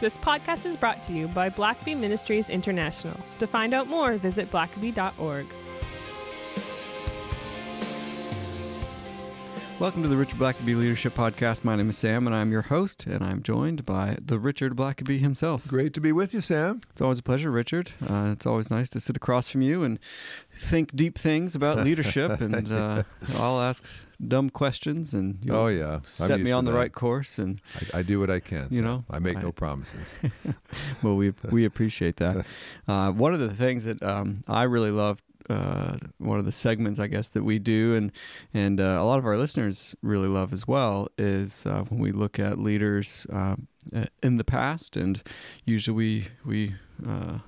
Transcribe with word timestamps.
This 0.00 0.16
podcast 0.16 0.64
is 0.64 0.76
brought 0.76 1.02
to 1.04 1.12
you 1.12 1.26
by 1.26 1.50
Blackaby 1.50 1.96
Ministries 1.96 2.50
International. 2.50 3.16
To 3.40 3.48
find 3.48 3.74
out 3.74 3.88
more, 3.88 4.14
visit 4.16 4.48
blackaby.org. 4.48 5.46
Welcome 9.78 10.02
to 10.02 10.08
the 10.08 10.16
Richard 10.16 10.40
Blackaby 10.40 10.76
Leadership 10.76 11.14
Podcast. 11.14 11.62
My 11.62 11.76
name 11.76 11.88
is 11.90 11.96
Sam, 11.96 12.26
and 12.26 12.34
I'm 12.34 12.50
your 12.50 12.62
host, 12.62 13.06
and 13.06 13.22
I'm 13.22 13.44
joined 13.44 13.86
by 13.86 14.16
the 14.20 14.36
Richard 14.36 14.74
Blackaby 14.74 15.20
himself. 15.20 15.68
Great 15.68 15.94
to 15.94 16.00
be 16.00 16.10
with 16.10 16.34
you, 16.34 16.40
Sam. 16.40 16.80
It's 16.90 17.00
always 17.00 17.20
a 17.20 17.22
pleasure, 17.22 17.48
Richard. 17.52 17.92
Uh, 18.04 18.30
it's 18.32 18.44
always 18.44 18.72
nice 18.72 18.88
to 18.90 19.00
sit 19.00 19.16
across 19.16 19.48
from 19.48 19.62
you 19.62 19.84
and 19.84 20.00
think 20.58 20.96
deep 20.96 21.16
things 21.16 21.54
about 21.54 21.78
leadership, 21.84 22.40
and 22.40 22.72
uh, 22.72 23.04
I'll 23.36 23.60
ask 23.60 23.84
dumb 24.26 24.50
questions, 24.50 25.14
and 25.14 25.38
you'll 25.42 25.54
Oh 25.56 25.66
yeah, 25.68 26.00
set 26.08 26.40
me 26.40 26.50
on 26.50 26.64
the 26.64 26.72
that. 26.72 26.76
right 26.76 26.92
course. 26.92 27.38
And 27.38 27.60
I, 27.94 27.98
I 28.00 28.02
do 28.02 28.18
what 28.18 28.30
I 28.30 28.40
can. 28.40 28.66
You 28.72 28.78
Sam. 28.78 28.84
know, 28.84 29.04
I 29.08 29.20
make 29.20 29.36
I- 29.36 29.42
no 29.42 29.52
promises. 29.52 30.08
well, 31.04 31.14
we 31.14 31.32
we 31.52 31.64
appreciate 31.64 32.16
that. 32.16 32.44
Uh, 32.88 33.12
one 33.12 33.34
of 33.34 33.38
the 33.40 33.52
things 33.52 33.84
that 33.84 34.02
um, 34.02 34.42
I 34.48 34.62
really 34.62 34.90
love, 34.90 35.20
uh, 35.48 35.96
one 36.18 36.38
of 36.38 36.44
the 36.44 36.52
segments 36.52 37.00
I 37.00 37.06
guess 37.06 37.28
that 37.28 37.44
we 37.44 37.58
do, 37.58 37.94
and 37.94 38.12
and 38.52 38.80
uh, 38.80 38.98
a 39.00 39.04
lot 39.04 39.18
of 39.18 39.26
our 39.26 39.36
listeners 39.36 39.96
really 40.02 40.28
love 40.28 40.52
as 40.52 40.68
well, 40.68 41.08
is 41.16 41.66
uh, 41.66 41.84
when 41.88 42.00
we 42.00 42.12
look 42.12 42.38
at 42.38 42.58
leaders 42.58 43.26
uh, 43.32 43.56
in 44.22 44.36
the 44.36 44.44
past, 44.44 44.96
and 44.96 45.22
usually 45.64 45.94
we 45.96 46.28
we 46.44 46.74
uh, 47.06 47.38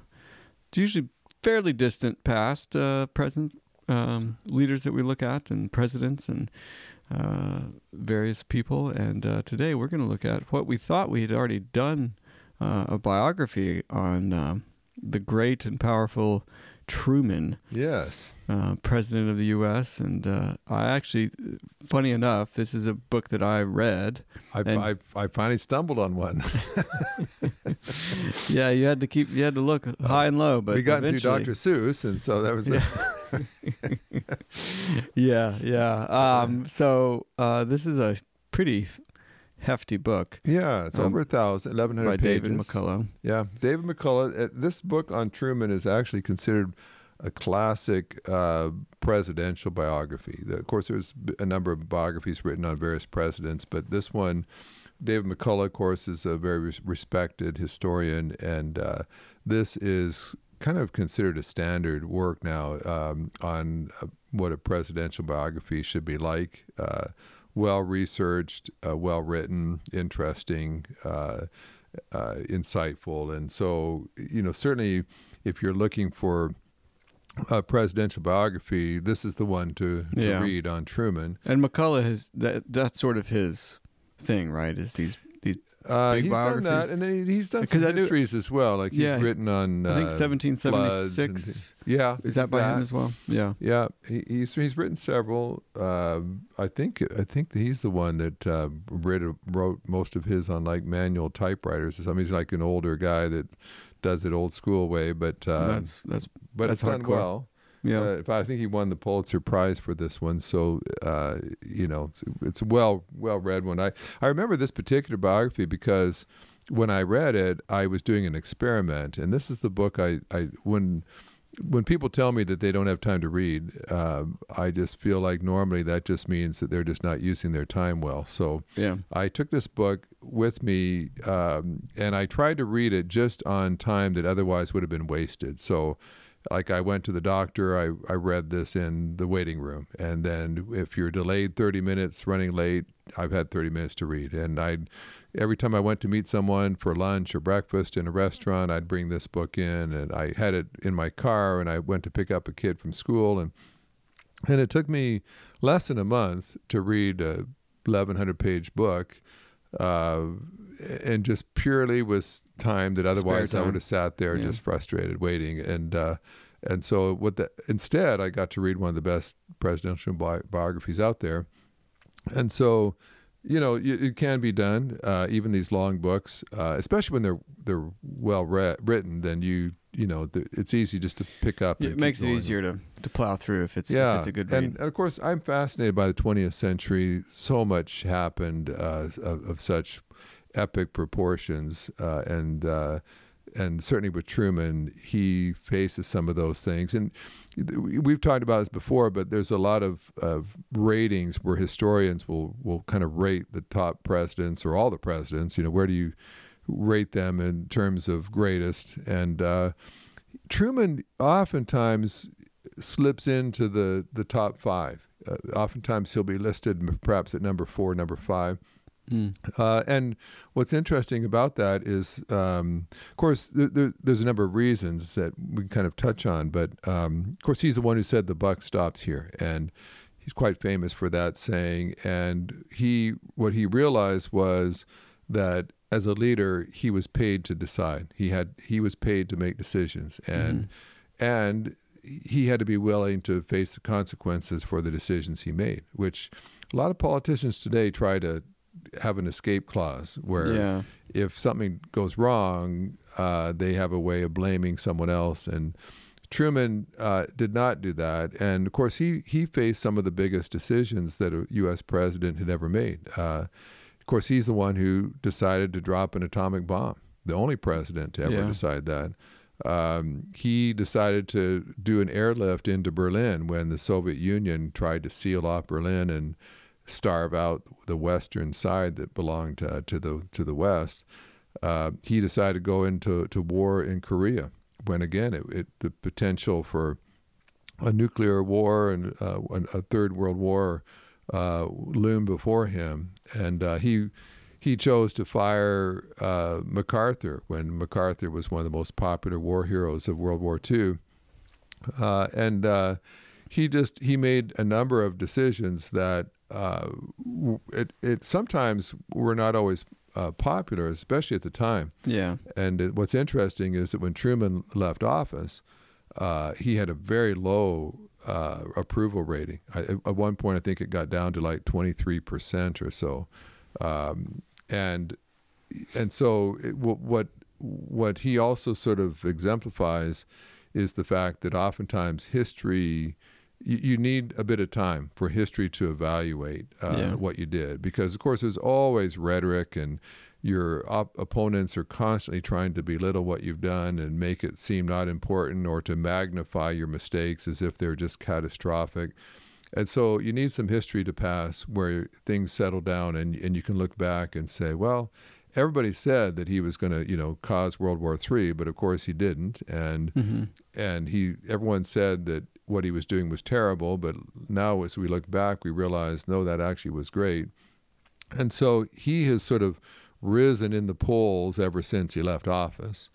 usually 0.75 1.09
fairly 1.43 1.73
distant 1.73 2.25
past 2.25 2.75
uh, 2.75 3.07
present 3.09 3.61
um, 3.89 4.39
leaders 4.47 4.83
that 4.85 4.93
we 4.93 5.03
look 5.03 5.23
at, 5.23 5.51
and 5.51 5.73
presidents 5.73 6.29
and 6.29 6.51
various 7.93 8.43
people. 8.43 8.89
And 8.89 9.23
today 9.45 9.75
we're 9.75 9.89
going 9.89 10.01
to 10.01 10.07
look 10.07 10.25
at 10.25 10.51
what 10.53 10.67
we 10.67 10.77
thought 10.77 11.11
we 11.11 11.23
had 11.23 11.33
already 11.33 11.59
done 11.59 12.15
a 12.61 12.99
biography 12.99 13.83
on 13.91 14.33
um, 14.33 14.65
the 15.03 15.19
great 15.19 15.65
and 15.65 15.81
powerful 15.81 16.47
Truman, 16.91 17.57
yes. 17.71 18.35
uh, 18.49 18.75
president 18.83 19.31
of 19.31 19.39
the 19.39 19.47
U.S. 19.47 20.01
And 20.01 20.27
uh, 20.27 20.55
I 20.69 20.87
actually, 20.89 21.31
funny 21.87 22.11
enough, 22.11 22.51
this 22.51 22.75
is 22.75 22.87
a 22.89 22.95
book 22.95 23.29
that 23.29 23.43
I 23.43 23.63
read. 23.63 24.25
I 24.53 24.61
And- 24.67 24.81
I 24.81 24.97
I 25.15 25.29
finally 25.29 25.59
stumbled 25.59 25.99
on 25.99 26.17
one. 26.17 26.43
Yeah, 28.49 28.71
you 28.71 28.85
had 28.85 29.01
to 29.01 29.07
keep, 29.07 29.31
you 29.31 29.43
had 29.45 29.55
to 29.55 29.61
look 29.61 29.87
high 30.03 30.27
and 30.27 30.39
low, 30.39 30.61
but 30.61 30.75
we 30.75 30.83
got 30.83 31.01
through 31.01 31.21
Dr. 31.21 31.53
Seuss, 31.53 32.05
and 32.05 32.21
so 32.21 32.43
that 32.43 32.55
was 32.55 32.69
a- 32.69 32.83
yeah, 35.15 35.57
yeah. 35.63 36.05
Um, 36.43 36.67
so 36.67 37.27
uh, 37.39 37.65
this 37.65 37.87
is 37.87 37.99
a 37.99 38.17
pretty 38.51 38.87
hefty 39.61 39.97
book 39.97 40.41
yeah. 40.45 40.87
It's 40.87 40.99
Um, 40.99 41.07
over 41.07 41.21
a 41.21 41.25
thousand, 41.25 41.73
eleven 41.73 41.97
by 41.97 42.03
hundred 42.03 42.21
pages. 42.23 42.43
David 42.43 42.59
McCullough. 42.59 43.09
Yeah, 43.23 43.45
David 43.61 43.85
McCullough. 43.87 44.39
uh, 44.45 44.49
This 44.53 44.81
book 44.81 45.11
on 45.11 45.31
Truman 45.31 45.71
is 45.71 45.87
actually 45.87 46.23
considered 46.23 46.73
a 47.23 47.31
classic 47.31 48.19
uh, 48.29 48.71
presidential 49.01 49.71
biography. 49.71 50.43
The- 50.47 50.59
Of 50.59 50.67
course, 50.67 50.89
there's 50.89 51.13
a 51.39 51.45
number 51.47 51.71
of 51.73 51.89
biographies 51.89 52.45
written 52.45 52.65
on 52.65 52.79
various 52.79 53.05
presidents, 53.07 53.65
but 53.67 53.91
this 53.91 54.13
one, 54.15 54.47
David 55.03 55.27
McCullough, 55.31 55.67
of 55.67 55.73
course, 55.75 56.09
is 56.09 56.25
a 56.25 56.37
very 56.39 56.73
respected 56.85 57.59
historian, 57.59 58.35
and 58.41 58.79
uh, 58.79 59.03
this 59.45 59.77
is 59.79 60.35
kind 60.61 60.77
of 60.79 60.93
considered 60.93 61.39
a 61.39 61.43
standard 61.43 62.05
work 62.07 62.43
now 62.45 62.79
um, 62.85 63.31
on 63.41 63.89
uh, 64.03 64.07
what 64.31 64.53
a 64.53 64.59
presidential 64.59 65.25
biography 65.25 65.83
should 65.83 66.05
be 66.05 66.17
like. 66.19 66.65
Well 67.55 67.83
researched, 67.83 68.71
uh, 68.87 68.97
well 68.97 69.23
written, 69.23 69.81
interesting. 69.93 70.87
Uh, 71.05 71.47
uh, 72.13 72.35
insightful. 72.49 73.35
And 73.37 73.51
so, 73.51 74.09
you 74.17 74.43
know, 74.43 74.53
certainly 74.53 75.03
if 75.43 75.61
you're 75.61 75.75
looking 75.75 76.13
for 76.13 76.55
a 77.49 77.63
presidential 77.65 78.23
biography, 78.23 79.01
this 79.01 79.25
is 79.25 79.35
the 79.35 79.45
one 79.45 79.71
to, 79.75 80.07
to 80.15 80.23
Yeah. 80.23 80.41
read 80.41 80.69
on 80.69 80.85
Truman. 80.85 81.37
And 81.45 81.61
McCullough 81.61 82.05
has 82.05 82.31
that 82.35 82.63
that's 82.73 83.01
sort 83.01 83.17
of 83.17 83.29
his 83.29 83.81
thing, 84.19 84.53
right? 84.53 84.79
Is 84.79 84.93
these 84.93 85.17
Uh, 85.89 86.13
Big 86.15 86.25
he's 86.25 86.33
done 86.33 86.63
that, 86.65 86.91
and 86.91 87.01
then 87.01 87.27
he- 87.27 87.35
he's 87.37 87.49
done 87.49 87.67
some 87.67 87.83
I 87.85 87.93
histories 87.93 88.35
as 88.35 88.51
well. 88.51 88.77
Like 88.77 88.93
he's 88.93 89.01
Yeah, 89.01 89.21
written 89.21 89.49
on, 89.49 89.87
I 89.87 89.95
think 89.97 90.11
uh, 90.11 90.17
floods 90.17 90.21
and 90.21 90.31
1776. 90.53 91.75
yeah, 91.87 92.17
Is 92.23 92.35
that 92.35 92.51
by 92.51 92.61
him 92.75 92.83
as 92.83 92.93
well? 92.93 93.13
Yeah. 93.27 93.55
Yeah, 93.61 93.89
he, 94.07 94.23
he's 94.29 94.55
he's 94.55 94.77
written 94.77 94.97
several. 94.97 95.63
Uh, 95.75 96.21
I 96.59 96.69
think 96.69 97.03
I 97.19 97.25
think 97.25 97.51
that 97.51 97.59
he's 97.61 97.81
the 97.83 97.91
one 97.91 98.19
that 98.19 98.47
uh, 98.47 98.69
wrote, 98.91 99.37
wrote 99.51 99.81
most 99.87 100.17
of 100.17 100.25
his 100.27 100.51
on 100.51 100.65
like 100.65 100.85
manual 100.85 101.31
typewriters. 101.31 101.99
or 101.99 102.03
something. 102.03 102.25
he's 102.25 102.31
like 102.33 102.53
an 102.53 102.63
older 102.63 102.97
guy 102.97 103.29
that 103.29 103.49
does 104.03 104.25
it 104.25 104.33
old 104.33 104.53
school 104.53 104.89
way, 104.89 105.13
but 105.13 105.47
uh, 105.49 105.67
that's 105.67 106.03
that's 106.05 106.27
but 106.55 106.69
that's 106.69 106.83
it's 106.83 106.91
done 106.91 107.03
well. 107.07 107.49
Yeah. 107.83 108.01
Uh, 108.01 108.17
if 108.19 108.29
I 108.29 108.43
think 108.45 108.61
he 108.61 108.67
won 108.67 108.91
the 108.91 108.97
Pulitzer 108.97 109.41
Prize 109.41 109.79
for 109.79 109.95
this 109.95 110.21
one, 110.21 110.41
so 110.41 110.81
uh, 111.03 111.37
you 111.65 111.89
know 111.89 112.11
it's, 112.11 112.25
it's 112.43 112.63
a 112.63 112.65
well 112.65 113.05
well 113.15 113.39
read 113.39 113.65
one. 113.65 113.81
I 113.81 113.93
I 114.21 114.27
remember 114.27 114.57
this 114.57 114.71
particular 114.71 115.17
biography 115.17 115.65
because 115.65 116.27
when 116.69 116.91
I 116.91 117.03
read 117.03 117.35
it, 117.35 117.61
I 117.69 117.87
was 117.87 118.03
doing 118.03 118.27
an 118.27 118.35
experiment, 118.35 119.19
and 119.19 119.33
this 119.33 119.51
is 119.51 119.61
the 119.61 119.71
book 119.71 119.99
I 119.99 120.21
I 120.31 120.49
when 120.63 121.05
when 121.59 121.85
people 121.85 122.09
tell 122.09 122.33
me 122.33 122.45
that 122.45 122.61
they 122.61 122.73
don't 122.73 122.87
have 122.87 123.01
time 123.01 123.21
to 123.21 123.29
read, 123.29 123.73
uh, 123.91 124.25
I 124.57 124.71
just 124.71 125.01
feel 125.01 125.21
like 125.21 125.43
normally 125.43 125.83
that 125.83 126.05
just 126.05 126.29
means 126.29 126.61
that 126.61 126.71
they're 126.71 126.85
just 126.85 127.03
not 127.03 127.21
using 127.21 127.53
their 127.53 127.65
time 127.65 128.01
well. 128.01 128.25
So 128.25 128.63
yeah. 128.77 128.97
I 129.13 129.29
took 129.29 129.51
this 129.51 129.67
book 129.67 130.07
with 130.23 130.63
me 130.63 131.11
um, 131.25 131.83
and 131.97 132.15
I 132.15 132.27
tried 132.27 132.57
to 132.59 132.65
read 132.65 132.93
it 132.93 133.09
just 133.09 133.45
on 133.47 133.77
time 133.77 134.13
that 134.15 134.25
otherwise 134.25 134.73
would 134.73 134.83
have 134.83 134.91
been 134.91 135.07
wasted. 135.07 135.59
So, 135.59 135.99
like, 136.51 136.71
I 136.71 136.81
went 136.81 137.05
to 137.05 137.13
the 137.13 137.21
doctor, 137.21 137.79
I, 137.79 138.13
I 138.13 138.15
read 138.15 138.51
this 138.51 138.75
in 138.75 139.17
the 139.17 139.27
waiting 139.27 139.61
room. 139.61 139.89
And 139.99 140.25
then 140.25 140.69
if 140.73 140.97
you're 140.97 141.11
delayed 141.11 141.57
30 141.57 141.81
minutes, 141.81 142.27
running 142.27 142.53
late, 142.53 142.87
I've 143.17 143.33
had 143.33 143.51
30 143.51 143.71
minutes 143.71 143.95
to 143.97 144.07
read. 144.07 144.33
And 144.33 144.59
I, 144.59 144.79
every 145.37 145.57
time 145.57 145.75
I 145.75 145.81
went 145.81 146.01
to 146.01 146.09
meet 146.09 146.27
someone 146.27 146.77
for 146.77 146.95
lunch 146.95 147.35
or 147.35 147.41
breakfast 147.41 147.97
in 147.97 148.07
a 148.07 148.11
restaurant, 148.11 148.71
I'd 148.71 148.89
bring 148.89 149.09
this 149.09 149.27
book 149.27 149.59
in 149.59 149.93
and 149.93 150.13
I 150.13 150.33
had 150.37 150.55
it 150.55 150.67
in 150.83 150.95
my 150.95 151.11
car 151.11 151.61
and 151.61 151.69
I 151.69 151.79
went 151.79 152.05
to 152.05 152.11
pick 152.11 152.31
up 152.31 152.49
a 152.49 152.53
kid 152.53 152.79
from 152.81 152.93
school. 152.93 153.39
And, 153.39 153.53
and 154.49 154.61
it 154.61 154.71
took 154.71 154.89
me 154.89 155.21
less 155.61 155.89
than 155.89 155.99
a 155.99 156.05
month 156.05 156.57
to 156.69 156.81
read 156.81 157.21
a 157.21 157.47
1100 157.85 158.39
page 158.39 158.75
book 158.75 159.21
uh, 159.79 160.23
and 161.05 161.25
just 161.25 161.53
purely 161.55 162.03
was 162.03 162.43
time 162.59 162.95
that 162.95 163.07
otherwise 163.07 163.55
I 163.55 163.61
would 163.63 163.75
have 163.75 163.83
sat 163.83 164.17
there 164.19 164.35
Yeah. 164.37 164.45
just 164.47 164.61
frustrated 164.63 165.21
waiting. 165.21 165.61
And 165.61 165.95
uh, 165.95 166.17
and 166.63 166.85
so 166.85 167.15
what 167.15 167.37
the 167.37 167.51
instead 167.69 168.21
I 168.21 168.31
got 168.31 168.51
to 168.51 168.61
read 168.61 168.77
one 168.79 168.89
of 168.91 168.95
the 168.95 169.03
best 169.03 169.37
presidential 169.61 170.13
bi- 170.15 170.41
biographies 170.51 170.99
out 171.01 171.21
there. 171.21 171.47
And 172.35 172.51
so 172.51 172.97
you 173.43 173.59
know 173.61 173.73
y- 173.75 173.81
it 174.01 174.17
can 174.17 174.41
be 174.41 174.53
done 174.53 174.99
uh, 175.05 175.27
even 175.31 175.53
these 175.53 175.73
long 175.73 175.99
books 175.99 176.45
uh, 176.57 176.75
especially 176.79 177.15
when 177.15 177.23
they're 177.23 177.41
they're 177.65 177.91
well 178.03 178.45
read, 178.45 178.77
written 178.87 179.21
then 179.23 179.41
you 179.43 179.73
you 179.93 180.07
know 180.07 180.27
th- 180.27 180.47
it's 180.53 180.73
easy 180.75 180.99
just 180.99 181.17
to 181.19 181.27
pick 181.41 181.61
up 181.63 181.83
It 181.83 181.99
makes 181.99 182.23
it 182.23 182.29
easier 182.29 182.63
to, 182.63 182.79
to 183.03 183.11
plow 183.11 183.37
through 183.37 183.65
if 183.65 183.77
it's 183.77 183.91
Yeah, 183.91 184.15
if 184.15 184.19
it's 184.19 184.27
a 184.29 184.33
good 184.33 184.51
read. 184.51 184.65
and, 184.65 184.77
and 184.77 184.87
of 184.87 184.95
course, 184.95 185.19
I'm 185.23 185.41
fascinated 185.41 185.95
by 185.95 186.07
the 186.07 186.15
20th 186.15 186.53
century. 186.53 187.23
So 187.31 187.65
much 187.65 188.03
happened 188.03 188.71
uh, 188.71 189.09
of, 189.23 189.49
of 189.49 189.61
such 189.61 190.01
epic 190.55 190.93
proportions, 190.93 191.91
uh, 192.01 192.23
and 192.27 192.65
uh, 192.65 193.01
and 193.57 193.83
certainly 193.83 194.11
with 194.11 194.27
Truman, 194.27 194.93
he 195.03 195.53
faces 195.53 196.07
some 196.07 196.29
of 196.29 196.37
those 196.37 196.61
things. 196.61 196.95
And 196.95 197.11
we've 197.57 198.21
talked 198.21 198.45
about 198.45 198.61
this 198.61 198.69
before, 198.69 199.11
but 199.11 199.31
there's 199.31 199.51
a 199.51 199.59
lot 199.59 199.83
of, 199.83 200.13
of 200.23 200.57
ratings 200.73 201.37
where 201.43 201.57
historians 201.57 202.29
will 202.29 202.55
will 202.63 202.83
kind 202.83 203.03
of 203.03 203.17
rate 203.17 203.47
the 203.53 203.63
top 203.63 204.05
presidents 204.05 204.65
or 204.65 204.77
all 204.77 204.89
the 204.89 204.99
presidents. 204.99 205.59
You 205.59 205.65
know, 205.65 205.71
where 205.71 205.89
do 205.89 205.93
you 205.93 206.13
rate 206.73 207.13
them 207.13 207.41
in 207.41 207.67
terms 207.69 208.09
of 208.09 208.31
greatest? 208.31 208.97
And 208.99 209.41
uh, 209.43 209.73
Truman 210.49 211.05
oftentimes 211.19 212.31
slips 212.79 213.27
into 213.27 213.69
the 213.69 214.07
the 214.13 214.25
top 214.25 214.61
five. 214.61 215.07
Uh, 215.29 215.37
oftentimes 215.55 216.15
he'll 216.15 216.23
be 216.23 216.39
listed 216.39 217.01
perhaps 217.03 217.35
at 217.35 217.43
number 217.43 217.67
four, 217.67 217.95
number 217.95 218.17
five. 218.17 218.59
Mm. 219.11 219.35
Uh, 219.59 219.83
and 219.87 220.17
what's 220.53 220.73
interesting 220.73 221.25
about 221.25 221.57
that 221.57 221.83
is, 221.83 222.23
um, 222.29 222.87
of 223.11 223.17
course, 223.17 223.49
th- 223.49 223.75
th- 223.75 223.93
there's 224.03 224.21
a 224.21 224.25
number 224.25 224.45
of 224.45 224.55
reasons 224.55 225.15
that 225.15 225.33
we 225.39 225.63
can 225.63 225.69
kind 225.69 225.87
of 225.87 225.97
touch 225.97 226.27
on, 226.27 226.49
but 226.49 226.71
um, 226.87 227.27
of 227.31 227.43
course, 227.43 227.61
he's 227.61 227.75
the 227.75 227.81
one 227.81 227.97
who 227.97 228.03
said 228.03 228.27
the 228.27 228.35
buck 228.35 228.63
stops 228.63 229.03
here, 229.03 229.31
and 229.39 229.73
he's 230.19 230.33
quite 230.33 230.61
famous 230.61 230.93
for 230.93 231.11
that 231.11 231.37
saying. 231.37 231.95
And 232.05 232.65
he, 232.73 233.15
what 233.35 233.53
he 233.53 233.67
realized 233.67 234.33
was 234.33 234.87
that 235.29 235.73
as 235.91 236.07
a 236.07 236.13
leader, 236.13 236.67
he 236.73 236.91
was 236.91 237.07
paid 237.07 237.45
to 237.45 237.55
decide. 237.55 238.15
He 238.15 238.29
had, 238.31 238.55
he 238.63 238.81
was 238.81 238.95
paid 238.95 239.29
to 239.31 239.37
make 239.37 239.57
decisions, 239.59 240.21
and 240.27 240.69
and 241.19 241.77
he 242.03 242.47
had 242.47 242.59
to 242.61 242.65
be 242.65 242.77
willing 242.79 243.21
to 243.23 243.43
face 243.43 243.75
the 243.75 243.81
consequences 243.81 244.65
for 244.65 244.81
the 244.81 244.91
decisions 244.91 245.43
he 245.43 245.53
made, 245.53 245.83
which 245.93 246.31
a 246.73 246.77
lot 246.77 246.91
of 246.91 246.97
politicians 246.99 247.61
today 247.61 247.91
try 247.91 248.19
to 248.19 248.43
have 249.03 249.19
an 249.19 249.27
escape 249.27 249.67
clause 249.67 250.19
where 250.23 250.53
Yeah. 250.55 250.83
if 251.13 251.39
something 251.39 251.81
goes 251.93 252.17
wrong, 252.17 252.97
uh, 253.19 253.53
they 253.53 253.75
have 253.75 253.93
a 253.93 253.99
way 254.01 254.23
of 254.23 254.33
blaming 254.33 254.79
someone 254.79 255.11
else. 255.11 255.47
And 255.47 255.77
Truman 256.31 256.87
uh, 256.99 257.27
did 257.37 257.53
not 257.53 257.83
do 257.83 257.93
that. 257.95 258.33
And 258.41 258.67
of 258.67 258.73
course, 258.73 258.97
he, 258.97 259.23
he 259.27 259.45
faced 259.45 259.83
some 259.83 259.99
of 259.99 260.05
the 260.05 260.11
biggest 260.11 260.51
decisions 260.53 261.19
that 261.19 261.35
a 261.35 261.47
U.S. 261.51 261.83
president 261.83 262.39
had 262.39 262.49
ever 262.49 262.69
made. 262.71 263.01
Uh, 263.17 263.47
course, 264.11 264.29
he's 264.29 264.47
the 264.47 264.53
one 264.53 264.77
who 264.77 265.15
decided 265.23 265.73
to 265.73 265.81
drop 265.81 266.15
an 266.15 266.23
atomic 266.23 266.67
bomb, 266.67 266.97
the 267.25 267.35
only 267.35 267.57
president 267.57 268.15
to 268.15 268.23
ever 268.25 268.33
Yeah. 268.35 268.47
decide 268.47 268.87
that. 268.87 269.13
Um, 269.65 270.29
he 270.35 270.73
decided 270.73 271.29
to 271.29 271.75
do 271.83 272.01
an 272.01 272.09
airlift 272.09 272.67
into 272.67 272.91
Berlin 272.91 273.47
when 273.47 273.69
the 273.69 273.77
Soviet 273.79 274.17
Union 274.17 274.73
tried 274.75 275.03
to 275.03 275.11
seal 275.11 275.47
off 275.47 275.67
Berlin 275.67 276.09
and 276.11 276.35
starve 276.87 277.35
out 277.35 277.63
the 277.87 277.97
western 277.97 278.53
side 278.53 278.97
that 278.97 279.13
belonged 279.15 279.63
uh, 279.63 279.83
to 279.87 279.99
the 280.01 280.23
to 280.33 280.45
the 280.45 280.55
west. 280.55 281.05
Uh, 281.63 281.91
he 282.05 282.21
decided 282.21 282.55
to 282.55 282.61
go 282.61 282.85
into 282.85 283.27
to 283.29 283.43
war 283.43 283.83
in 283.83 284.01
Korea 284.01 284.51
when 284.87 285.03
again 285.03 285.35
it, 285.35 285.45
it 285.53 285.67
the 285.81 285.91
potential 285.91 286.63
for 286.63 286.97
a 287.81 287.93
nuclear 287.93 288.43
war 288.43 288.91
and 288.91 289.15
uh, 289.21 289.41
a 289.75 289.83
third 289.83 290.15
world 290.17 290.37
war 290.39 290.83
uh, 291.33 291.67
loomed 291.71 292.27
before 292.27 292.67
him, 292.67 293.13
and 293.33 293.63
uh, 293.63 293.79
he 293.79 294.11
he 294.59 294.77
chose 294.77 295.13
to 295.15 295.25
fire 295.25 296.05
uh, 296.21 296.61
MacArthur 296.65 297.43
when 297.47 297.77
MacArthur 297.77 298.31
was 298.31 298.51
one 298.51 298.61
of 298.61 298.65
the 298.71 298.77
most 298.77 298.95
popular 298.95 299.39
war 299.39 299.65
heroes 299.65 300.07
of 300.07 300.19
World 300.19 300.41
War 300.41 300.61
II, 300.71 300.99
uh, 301.99 302.29
and 302.35 302.67
uh, 302.67 302.97
he 303.49 303.69
just 303.69 304.03
he 304.03 304.17
made 304.17 304.53
a 304.59 304.65
number 304.65 305.03
of 305.03 305.19
decisions 305.19 305.91
that 305.91 306.27
uh, 306.51 306.91
it 307.73 307.93
it 308.03 308.25
sometimes 308.25 308.95
were 309.15 309.35
not 309.35 309.55
always 309.55 309.85
uh, 310.15 310.31
popular, 310.33 310.87
especially 310.87 311.37
at 311.37 311.43
the 311.43 311.51
time. 311.51 311.93
Yeah. 312.05 312.37
And 312.57 312.81
it, 312.81 312.95
what's 312.95 313.15
interesting 313.15 313.75
is 313.75 313.93
that 313.93 314.01
when 314.01 314.15
Truman 314.15 314.65
left 314.75 315.03
office, 315.03 315.63
uh, 316.17 316.55
he 316.55 316.77
had 316.77 316.91
a 316.91 316.95
very 316.95 317.35
low 317.35 317.99
uh, 318.27 318.63
approval 318.77 319.23
rating. 319.23 319.61
I, 319.75 319.81
at 319.81 320.17
one 320.17 320.37
point, 320.37 320.57
I 320.57 320.61
think 320.61 320.81
it 320.81 320.91
got 320.91 321.11
down 321.11 321.33
to 321.35 321.41
like 321.41 321.65
23% 321.65 322.83
or 322.83 322.91
so. 322.91 323.27
Um, 323.81 324.43
and 324.69 325.17
and 325.95 326.13
so 326.13 326.57
it, 326.63 326.77
what 326.77 327.29
what 327.59 328.19
he 328.19 328.39
also 328.39 328.73
sort 328.73 328.99
of 328.99 329.25
exemplifies 329.25 330.25
is 330.73 330.95
the 330.95 331.05
fact 331.05 331.43
that 331.43 331.55
oftentimes 331.55 332.27
history 332.27 333.17
you, 333.63 333.77
you 333.83 333.97
need 333.97 334.35
a 334.39 334.45
bit 334.45 334.61
of 334.61 334.71
time 334.71 335.11
for 335.15 335.29
history 335.29 335.69
to 335.71 335.91
evaluate 335.91 336.67
uh, 336.83 336.97
Yeah. 336.99 337.15
what 337.15 337.39
you 337.39 337.47
did. 337.47 337.83
Because 337.83 338.15
of 338.15 338.21
course 338.21 338.41
there's 338.41 338.57
always 338.57 339.19
rhetoric 339.19 339.77
and 339.77 340.01
your 340.43 340.91
op- 340.91 341.19
opponents 341.19 341.77
are 341.77 341.85
constantly 341.85 342.41
trying 342.41 342.73
to 342.73 342.83
belittle 342.83 343.25
what 343.25 343.43
you've 343.43 343.61
done 343.61 343.99
and 343.99 344.19
make 344.19 344.43
it 344.43 344.59
seem 344.59 344.89
not 344.89 345.07
important 345.07 345.67
or 345.67 345.83
to 345.83 345.95
magnify 345.97 346.71
your 346.71 346.87
mistakes 346.87 347.47
as 347.47 347.61
if 347.61 347.77
they're 347.77 347.95
just 347.97 348.19
catastrophic. 348.19 349.11
And 349.75 349.89
so 349.89 350.19
you 350.19 350.33
need 350.33 350.51
some 350.53 350.69
history 350.69 351.05
to 351.05 351.13
pass 351.13 351.63
where 351.69 352.09
things 352.27 352.53
settle 352.53 352.81
down 352.81 353.15
and, 353.17 353.37
and 353.37 353.55
you 353.55 353.63
can 353.63 353.77
look 353.77 353.97
back 353.99 354.35
and 354.35 354.49
say 354.49 354.75
well 354.75 355.13
everybody 355.57 355.93
said 355.93 356.37
that 356.37 356.47
he 356.49 356.61
was 356.61 356.77
going 356.77 356.93
to 356.93 357.09
you 357.11 357.17
know 357.17 357.37
cause 357.43 357.79
world 357.81 357.99
war 358.01 358.17
iii 358.33 358.53
but 358.53 358.67
of 358.69 358.77
course 358.77 359.05
he 359.05 359.13
didn't. 359.13 359.61
And 359.69 360.11
hmm 360.11 360.45
and 360.75 361.09
he 361.09 361.35
everyone 361.49 361.83
said 361.85 362.25
that 362.27 362.45
what 362.71 362.85
he 362.85 362.91
was 362.91 363.05
doing 363.07 363.29
was 363.29 363.43
terrible 363.43 363.99
but 363.99 364.15
now 364.49 364.83
as 364.85 364.97
we 364.97 365.07
look 365.09 365.31
back 365.31 365.65
we 365.65 365.71
realize 365.71 366.27
no 366.29 366.45
that 366.45 366.61
actually 366.61 366.91
was 366.93 367.11
great. 367.11 367.49
And 368.33 368.53
so 368.53 368.87
he 368.97 369.25
has 369.25 369.43
sort 369.43 369.61
of 369.63 369.81
risen 370.23 370.73
in 370.73 370.87
the 370.87 370.95
polls 370.95 371.59
ever 371.59 371.83
since 371.83 372.15
he 372.15 372.23
left 372.23 372.47
office 372.47 373.11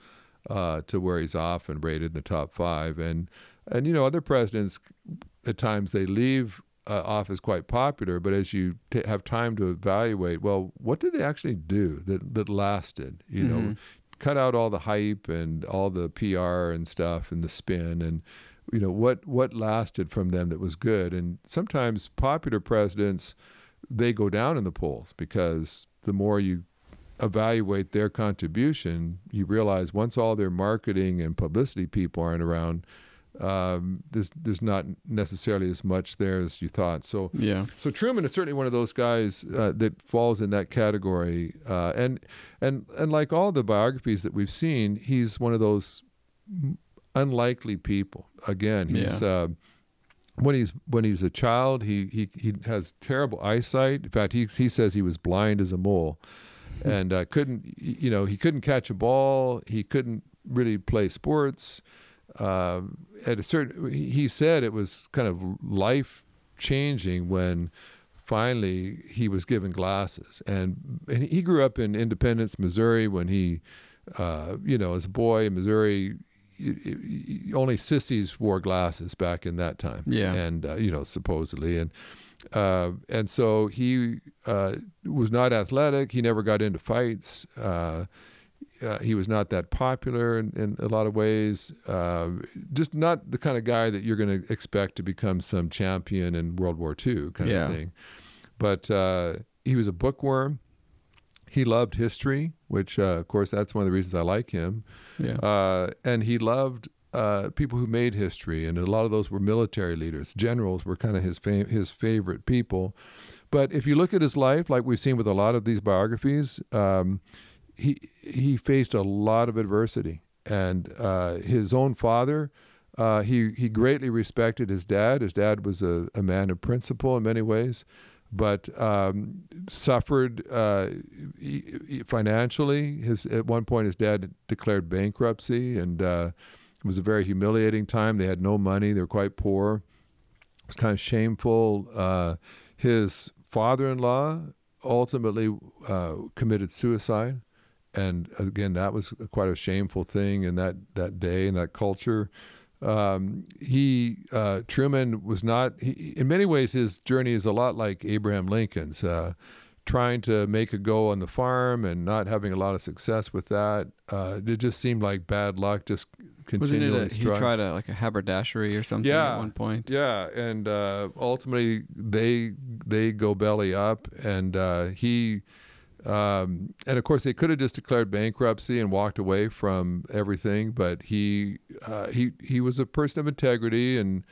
uh, 0.50 0.82
to 0.88 1.00
where 1.00 1.20
he's 1.20 1.36
often 1.36 1.80
rated 1.80 2.08
in 2.12 2.14
the 2.14 2.22
top 2.22 2.54
five. 2.54 3.00
And 3.00 3.30
and 3.72 3.88
you 3.88 3.94
know 3.94 4.06
other 4.06 4.22
presidents 4.22 4.78
at 5.48 5.58
times 5.58 5.92
they 5.92 6.06
leave 6.06 6.62
uh, 6.88 7.02
office 7.04 7.40
quite 7.40 7.68
popular 7.68 8.20
but 8.20 8.32
as 8.34 8.54
you 8.54 8.76
t- 8.92 9.02
have 9.08 9.24
time 9.24 9.56
to 9.56 9.70
evaluate 9.72 10.42
well 10.44 10.72
what 10.78 11.00
did 11.00 11.14
they 11.14 11.24
actually 11.24 11.56
do 11.56 12.04
that 12.06 12.36
that 12.36 12.48
lasted 12.48 13.24
you 13.28 13.44
know? 13.44 13.56
Mhm. 13.70 13.78
cut 14.20 14.38
out 14.38 14.54
all 14.54 14.70
the 14.70 14.80
hype 14.80 15.28
and 15.28 15.66
all 15.66 15.90
the 15.90 16.10
PR 16.10 16.72
and 16.72 16.88
stuff 16.88 17.32
and 17.32 17.44
the 17.44 17.50
spin 17.50 18.02
and 18.04 18.22
you 18.76 18.82
know 18.82 18.92
what 19.06 19.26
what 19.26 19.54
lasted 19.54 20.08
from 20.12 20.28
them 20.36 20.50
that 20.50 20.60
was 20.60 20.76
good 20.76 21.14
and 21.14 21.38
sometimes 21.48 22.10
popular 22.10 22.60
presidents 22.60 23.34
they 23.90 24.12
go 24.12 24.30
down 24.30 24.58
in 24.58 24.64
the 24.66 24.72
polls 24.72 25.14
because 25.16 25.88
the 26.08 26.12
more 26.14 26.40
you 26.40 26.64
evaluate 27.22 27.92
their 27.94 28.10
contribution 28.10 29.20
you 29.32 29.46
realize 29.46 29.94
once 29.94 30.18
all 30.18 30.36
their 30.36 30.50
marketing 30.50 31.22
and 31.22 31.38
publicity 31.38 31.88
people 31.88 32.22
aren't 32.22 32.44
around 32.44 32.86
um, 33.40 34.04
there's 34.12 34.32
there's 34.46 34.62
not 34.62 34.86
necessarily 35.08 35.70
as 35.70 35.84
much 35.84 36.18
there 36.18 36.40
as 36.40 36.62
you 36.62 36.68
thought 36.70 37.06
so 37.06 37.30
Yeah. 37.34 37.66
so 37.78 37.90
Truman 37.92 38.26
is 38.26 38.32
certainly 38.34 38.54
one 38.54 38.66
of 38.66 38.72
those 38.72 38.94
guys 38.94 39.46
uh, 39.56 39.72
that 39.76 40.02
falls 40.02 40.40
in 40.42 40.50
that 40.52 40.70
category, 40.70 41.54
uh, 41.68 41.92
and 42.04 42.20
and 42.62 42.86
and 42.98 43.12
like 43.12 43.34
all 43.34 43.52
the 43.52 43.64
biographies 43.64 44.24
that 44.24 44.34
we've 44.34 44.50
seen, 44.66 44.96
he's 44.96 45.38
one 45.38 45.54
of 45.54 45.60
those 45.60 46.02
unlikely 47.16 47.78
people. 47.78 48.28
Again, 48.48 48.90
he's 48.90 49.22
uh, 49.24 49.48
when 50.36 50.56
he's 50.56 50.74
when 50.88 51.04
he's 51.04 51.24
a 51.24 51.30
child, 51.30 51.84
he 51.84 52.08
he 52.08 52.30
he 52.40 52.54
has 52.66 52.94
terrible 53.02 53.40
eyesight. 53.42 54.04
In 54.04 54.10
fact, 54.10 54.34
he 54.34 54.46
he 54.46 54.70
says 54.70 54.94
he 54.94 55.02
was 55.02 55.18
blind 55.18 55.62
as 55.62 55.72
a 55.72 55.78
mole, 55.78 56.20
and 56.84 57.12
uh, 57.14 57.26
couldn't 57.26 57.74
you 57.78 58.10
know 58.10 58.26
he 58.26 58.38
couldn't 58.38 58.62
catch 58.62 58.90
a 58.90 58.94
ball. 58.94 59.62
He 59.66 59.84
couldn't 59.84 60.24
really 60.48 60.78
play 60.78 61.10
sports. 61.10 61.82
Uh, 62.40 62.82
at 63.26 63.40
a 63.40 63.44
certain, 63.44 63.92
he 63.92 64.28
said 64.28 64.64
it 64.64 64.74
was 64.74 65.08
kind 65.12 65.28
of 65.28 65.42
life 65.64 66.24
changing 66.58 67.30
when 67.30 67.72
finally 68.26 69.04
he 69.08 69.28
was 69.28 69.46
given 69.46 69.72
glasses 69.72 70.42
and, 70.48 71.00
and 71.08 71.24
he 71.24 71.42
grew 71.42 71.64
up 71.64 71.78
in 71.78 71.96
independence 71.96 72.58
missouri 72.58 73.08
when 73.08 73.28
he 73.28 73.62
uh, 74.18 74.58
you 74.64 74.78
know 74.78 74.96
as 74.96 75.06
a 75.06 75.10
boy 75.10 75.46
in 75.46 75.54
missouri 75.54 76.16
only 77.54 77.78
sissies 77.78 78.40
wore 78.40 78.60
glasses 78.60 79.16
back 79.16 79.46
in 79.46 79.56
that 79.58 79.78
time 79.78 80.04
Yeah. 80.06 80.34
and 80.34 80.66
uh, 80.66 80.76
you 80.76 80.92
know 80.92 81.04
supposedly 81.04 81.78
and 81.78 81.92
uh, 82.54 82.92
and 83.10 83.30
so 83.30 83.68
he 83.68 84.20
uh, 84.46 84.76
was 85.04 85.32
not 85.32 85.52
athletic 85.54 86.12
he 86.12 86.22
never 86.22 86.44
got 86.44 86.62
into 86.62 86.80
fights 86.80 87.46
uh, 87.58 88.06
uh, 88.82 89.00
he 89.00 89.16
was 89.16 89.28
not 89.28 89.50
that 89.50 89.70
popular 89.72 90.38
in, 90.38 90.52
in 90.56 90.76
a 90.80 90.88
lot 90.88 91.08
of 91.08 91.16
ways. 91.16 91.72
Uh, 91.88 92.30
just 92.74 92.94
not 92.94 93.32
the 93.32 93.38
kind 93.38 93.58
of 93.58 93.64
guy 93.64 93.90
that 93.90 94.04
you're 94.04 94.18
going 94.18 94.42
to 94.42 94.52
expect 94.52 94.98
to 94.98 95.04
become 95.04 95.40
some 95.40 95.70
champion 95.70 96.36
in 96.36 96.58
World 96.58 96.78
War 96.78 96.94
II 97.06 97.32
kind 97.32 97.50
Yeah. 97.50 97.68
of 97.70 97.74
thing. 97.74 97.92
But 98.60 98.92
uh, 98.92 99.36
he 99.64 99.78
was 99.78 99.88
a 99.88 99.94
bookworm. 99.94 100.60
He 101.50 101.64
loved 101.64 101.96
history, 101.96 102.54
which, 102.68 103.00
uh, 103.00 103.20
of 103.20 103.28
course, 103.28 103.52
that's 103.52 103.74
one 103.74 103.84
of 103.84 103.86
the 103.86 103.92
reasons 103.92 104.16
I 104.16 104.22
like 104.22 104.52
him. 104.52 104.84
Yeah. 105.20 105.36
Uh, 105.36 105.92
and 106.04 106.24
he 106.24 106.38
loved 106.38 106.90
uh, 107.14 107.50
people 107.56 107.80
who 107.80 107.88
made 107.88 108.14
history, 108.14 108.68
and 108.68 108.78
a 108.78 108.86
lot 108.86 109.06
of 109.06 109.12
those 109.12 109.32
were 109.32 109.40
military 109.40 109.96
leaders. 109.96 110.34
Generals 110.34 110.86
were 110.86 110.98
kind 110.98 111.16
of 111.16 111.24
his 111.24 111.40
fa- 111.40 111.66
his 111.66 111.90
favorite 111.90 112.46
people. 112.46 112.96
But 113.52 113.72
if 113.72 113.88
you 113.88 113.96
look 113.96 114.14
at 114.14 114.22
his 114.22 114.36
life, 114.36 114.70
like 114.70 114.84
we've 114.84 115.00
seen 115.00 115.16
with 115.16 115.28
a 115.28 115.34
lot 115.34 115.56
of 115.56 115.64
these 115.64 115.80
biographies, 115.80 116.60
um, 116.74 117.22
he 117.74 117.98
he 118.22 118.58
faced 118.58 118.94
a 118.94 119.02
lot 119.02 119.48
of 119.48 119.56
adversity, 119.56 120.22
and 120.46 120.94
uh, 121.00 121.36
his 121.36 121.74
own 121.74 121.94
father. 121.94 122.52
Uh, 122.98 123.22
he 123.22 123.52
he 123.52 123.68
greatly 123.68 124.10
respected 124.10 124.70
his 124.70 124.86
dad. 124.86 125.22
His 125.22 125.34
dad 125.34 125.66
was 125.66 125.82
a, 125.82 126.08
a 126.16 126.22
man 126.22 126.50
of 126.50 126.62
principle 126.62 127.18
in 127.18 127.24
many 127.24 127.42
ways, 127.42 127.84
but 128.36 128.70
um, 128.80 129.44
suffered 129.70 130.46
uh, 130.52 130.88
financially. 132.06 132.98
His 133.02 133.26
at 133.26 133.46
one 133.46 133.66
point 133.66 133.86
his 133.86 133.96
dad 133.96 134.34
declared 134.48 134.90
bankruptcy, 134.90 135.78
and 135.78 136.02
uh, 136.02 136.32
it 136.78 136.86
was 136.86 136.98
a 136.98 137.02
very 137.02 137.24
humiliating 137.24 137.86
time. 137.86 138.18
They 138.18 138.28
had 138.28 138.42
no 138.42 138.58
money. 138.58 138.94
They 138.94 139.00
were 139.00 139.08
quite 139.08 139.38
poor. 139.38 139.84
It 140.60 140.68
was 140.68 140.76
kind 140.76 140.94
of 140.94 141.00
shameful. 141.00 141.88
Uh, 141.94 142.36
his 142.76 143.32
father-in-law 143.50 144.42
ultimately 144.84 145.56
uh, 145.88 146.16
committed 146.36 146.72
suicide, 146.72 147.42
and 147.94 148.30
again, 148.38 148.74
that 148.74 148.92
was 148.94 149.14
quite 149.32 149.50
a 149.50 149.56
shameful 149.56 150.04
thing 150.04 150.44
in 150.44 150.56
that 150.56 150.76
that 150.96 151.20
day 151.20 151.48
and 151.48 151.56
that 151.56 151.74
culture. 151.74 152.30
Um, 152.82 153.46
he 153.60 154.18
uh, 154.32 154.62
Truman 154.68 155.24
was 155.24 155.44
not. 155.44 155.74
He, 155.82 156.14
in 156.18 156.28
many 156.28 156.46
ways, 156.46 156.74
his 156.74 157.00
journey 157.00 157.32
is 157.34 157.46
a 157.46 157.52
lot 157.52 157.76
like 157.76 158.04
Abraham 158.06 158.48
Lincoln's. 158.48 159.04
Uh, 159.04 159.34
trying 159.86 160.20
to 160.20 160.48
make 160.48 160.74
a 160.74 160.80
go 160.80 161.12
on 161.12 161.20
the 161.20 161.28
farm 161.28 161.86
and 161.86 162.04
not 162.04 162.26
having 162.26 162.52
a 162.52 162.56
lot 162.56 162.74
of 162.74 162.82
success 162.82 163.32
with 163.32 163.46
that. 163.50 163.88
Uh, 164.10 164.40
it 164.44 164.58
just 164.58 164.80
seemed 164.80 165.04
like 165.04 165.28
bad 165.28 165.60
luck. 165.60 165.86
Just 165.86 166.08
Wasn't 166.18 166.48
continually 166.48 167.06
it 167.06 167.12
a, 167.12 167.16
he 167.16 167.24
tried 167.26 167.60
a 167.60 167.72
like 167.72 167.88
a 167.88 167.94
haberdashery 167.94 168.76
or 168.76 168.82
something 168.82 169.08
Yeah. 169.08 169.34
at 169.34 169.38
one 169.38 169.52
point? 169.52 169.88
Yeah, 169.92 170.30
and 170.34 170.68
uh, 170.68 171.10
ultimately 171.16 171.84
they 171.96 172.54
they 172.84 173.12
go 173.12 173.36
belly 173.36 173.76
up, 173.76 174.08
and 174.24 174.58
uh, 174.58 174.86
he 174.86 175.44
Um, 176.06 176.74
and 176.86 176.98
of 176.98 177.04
course, 177.04 177.24
they 177.24 177.34
could 177.34 177.50
have 177.50 177.60
just 177.60 177.76
declared 177.76 178.12
bankruptcy 178.12 178.80
and 178.80 178.92
walked 178.92 179.18
away 179.18 179.50
from 179.50 180.06
everything, 180.14 180.72
but 180.72 181.04
he 181.04 181.58
uh, 181.86 182.08
he 182.08 182.32
he 182.44 182.62
was 182.62 182.78
a 182.78 182.86
person 182.86 183.20
of 183.20 183.28
integrity, 183.28 183.98
and 183.98 184.24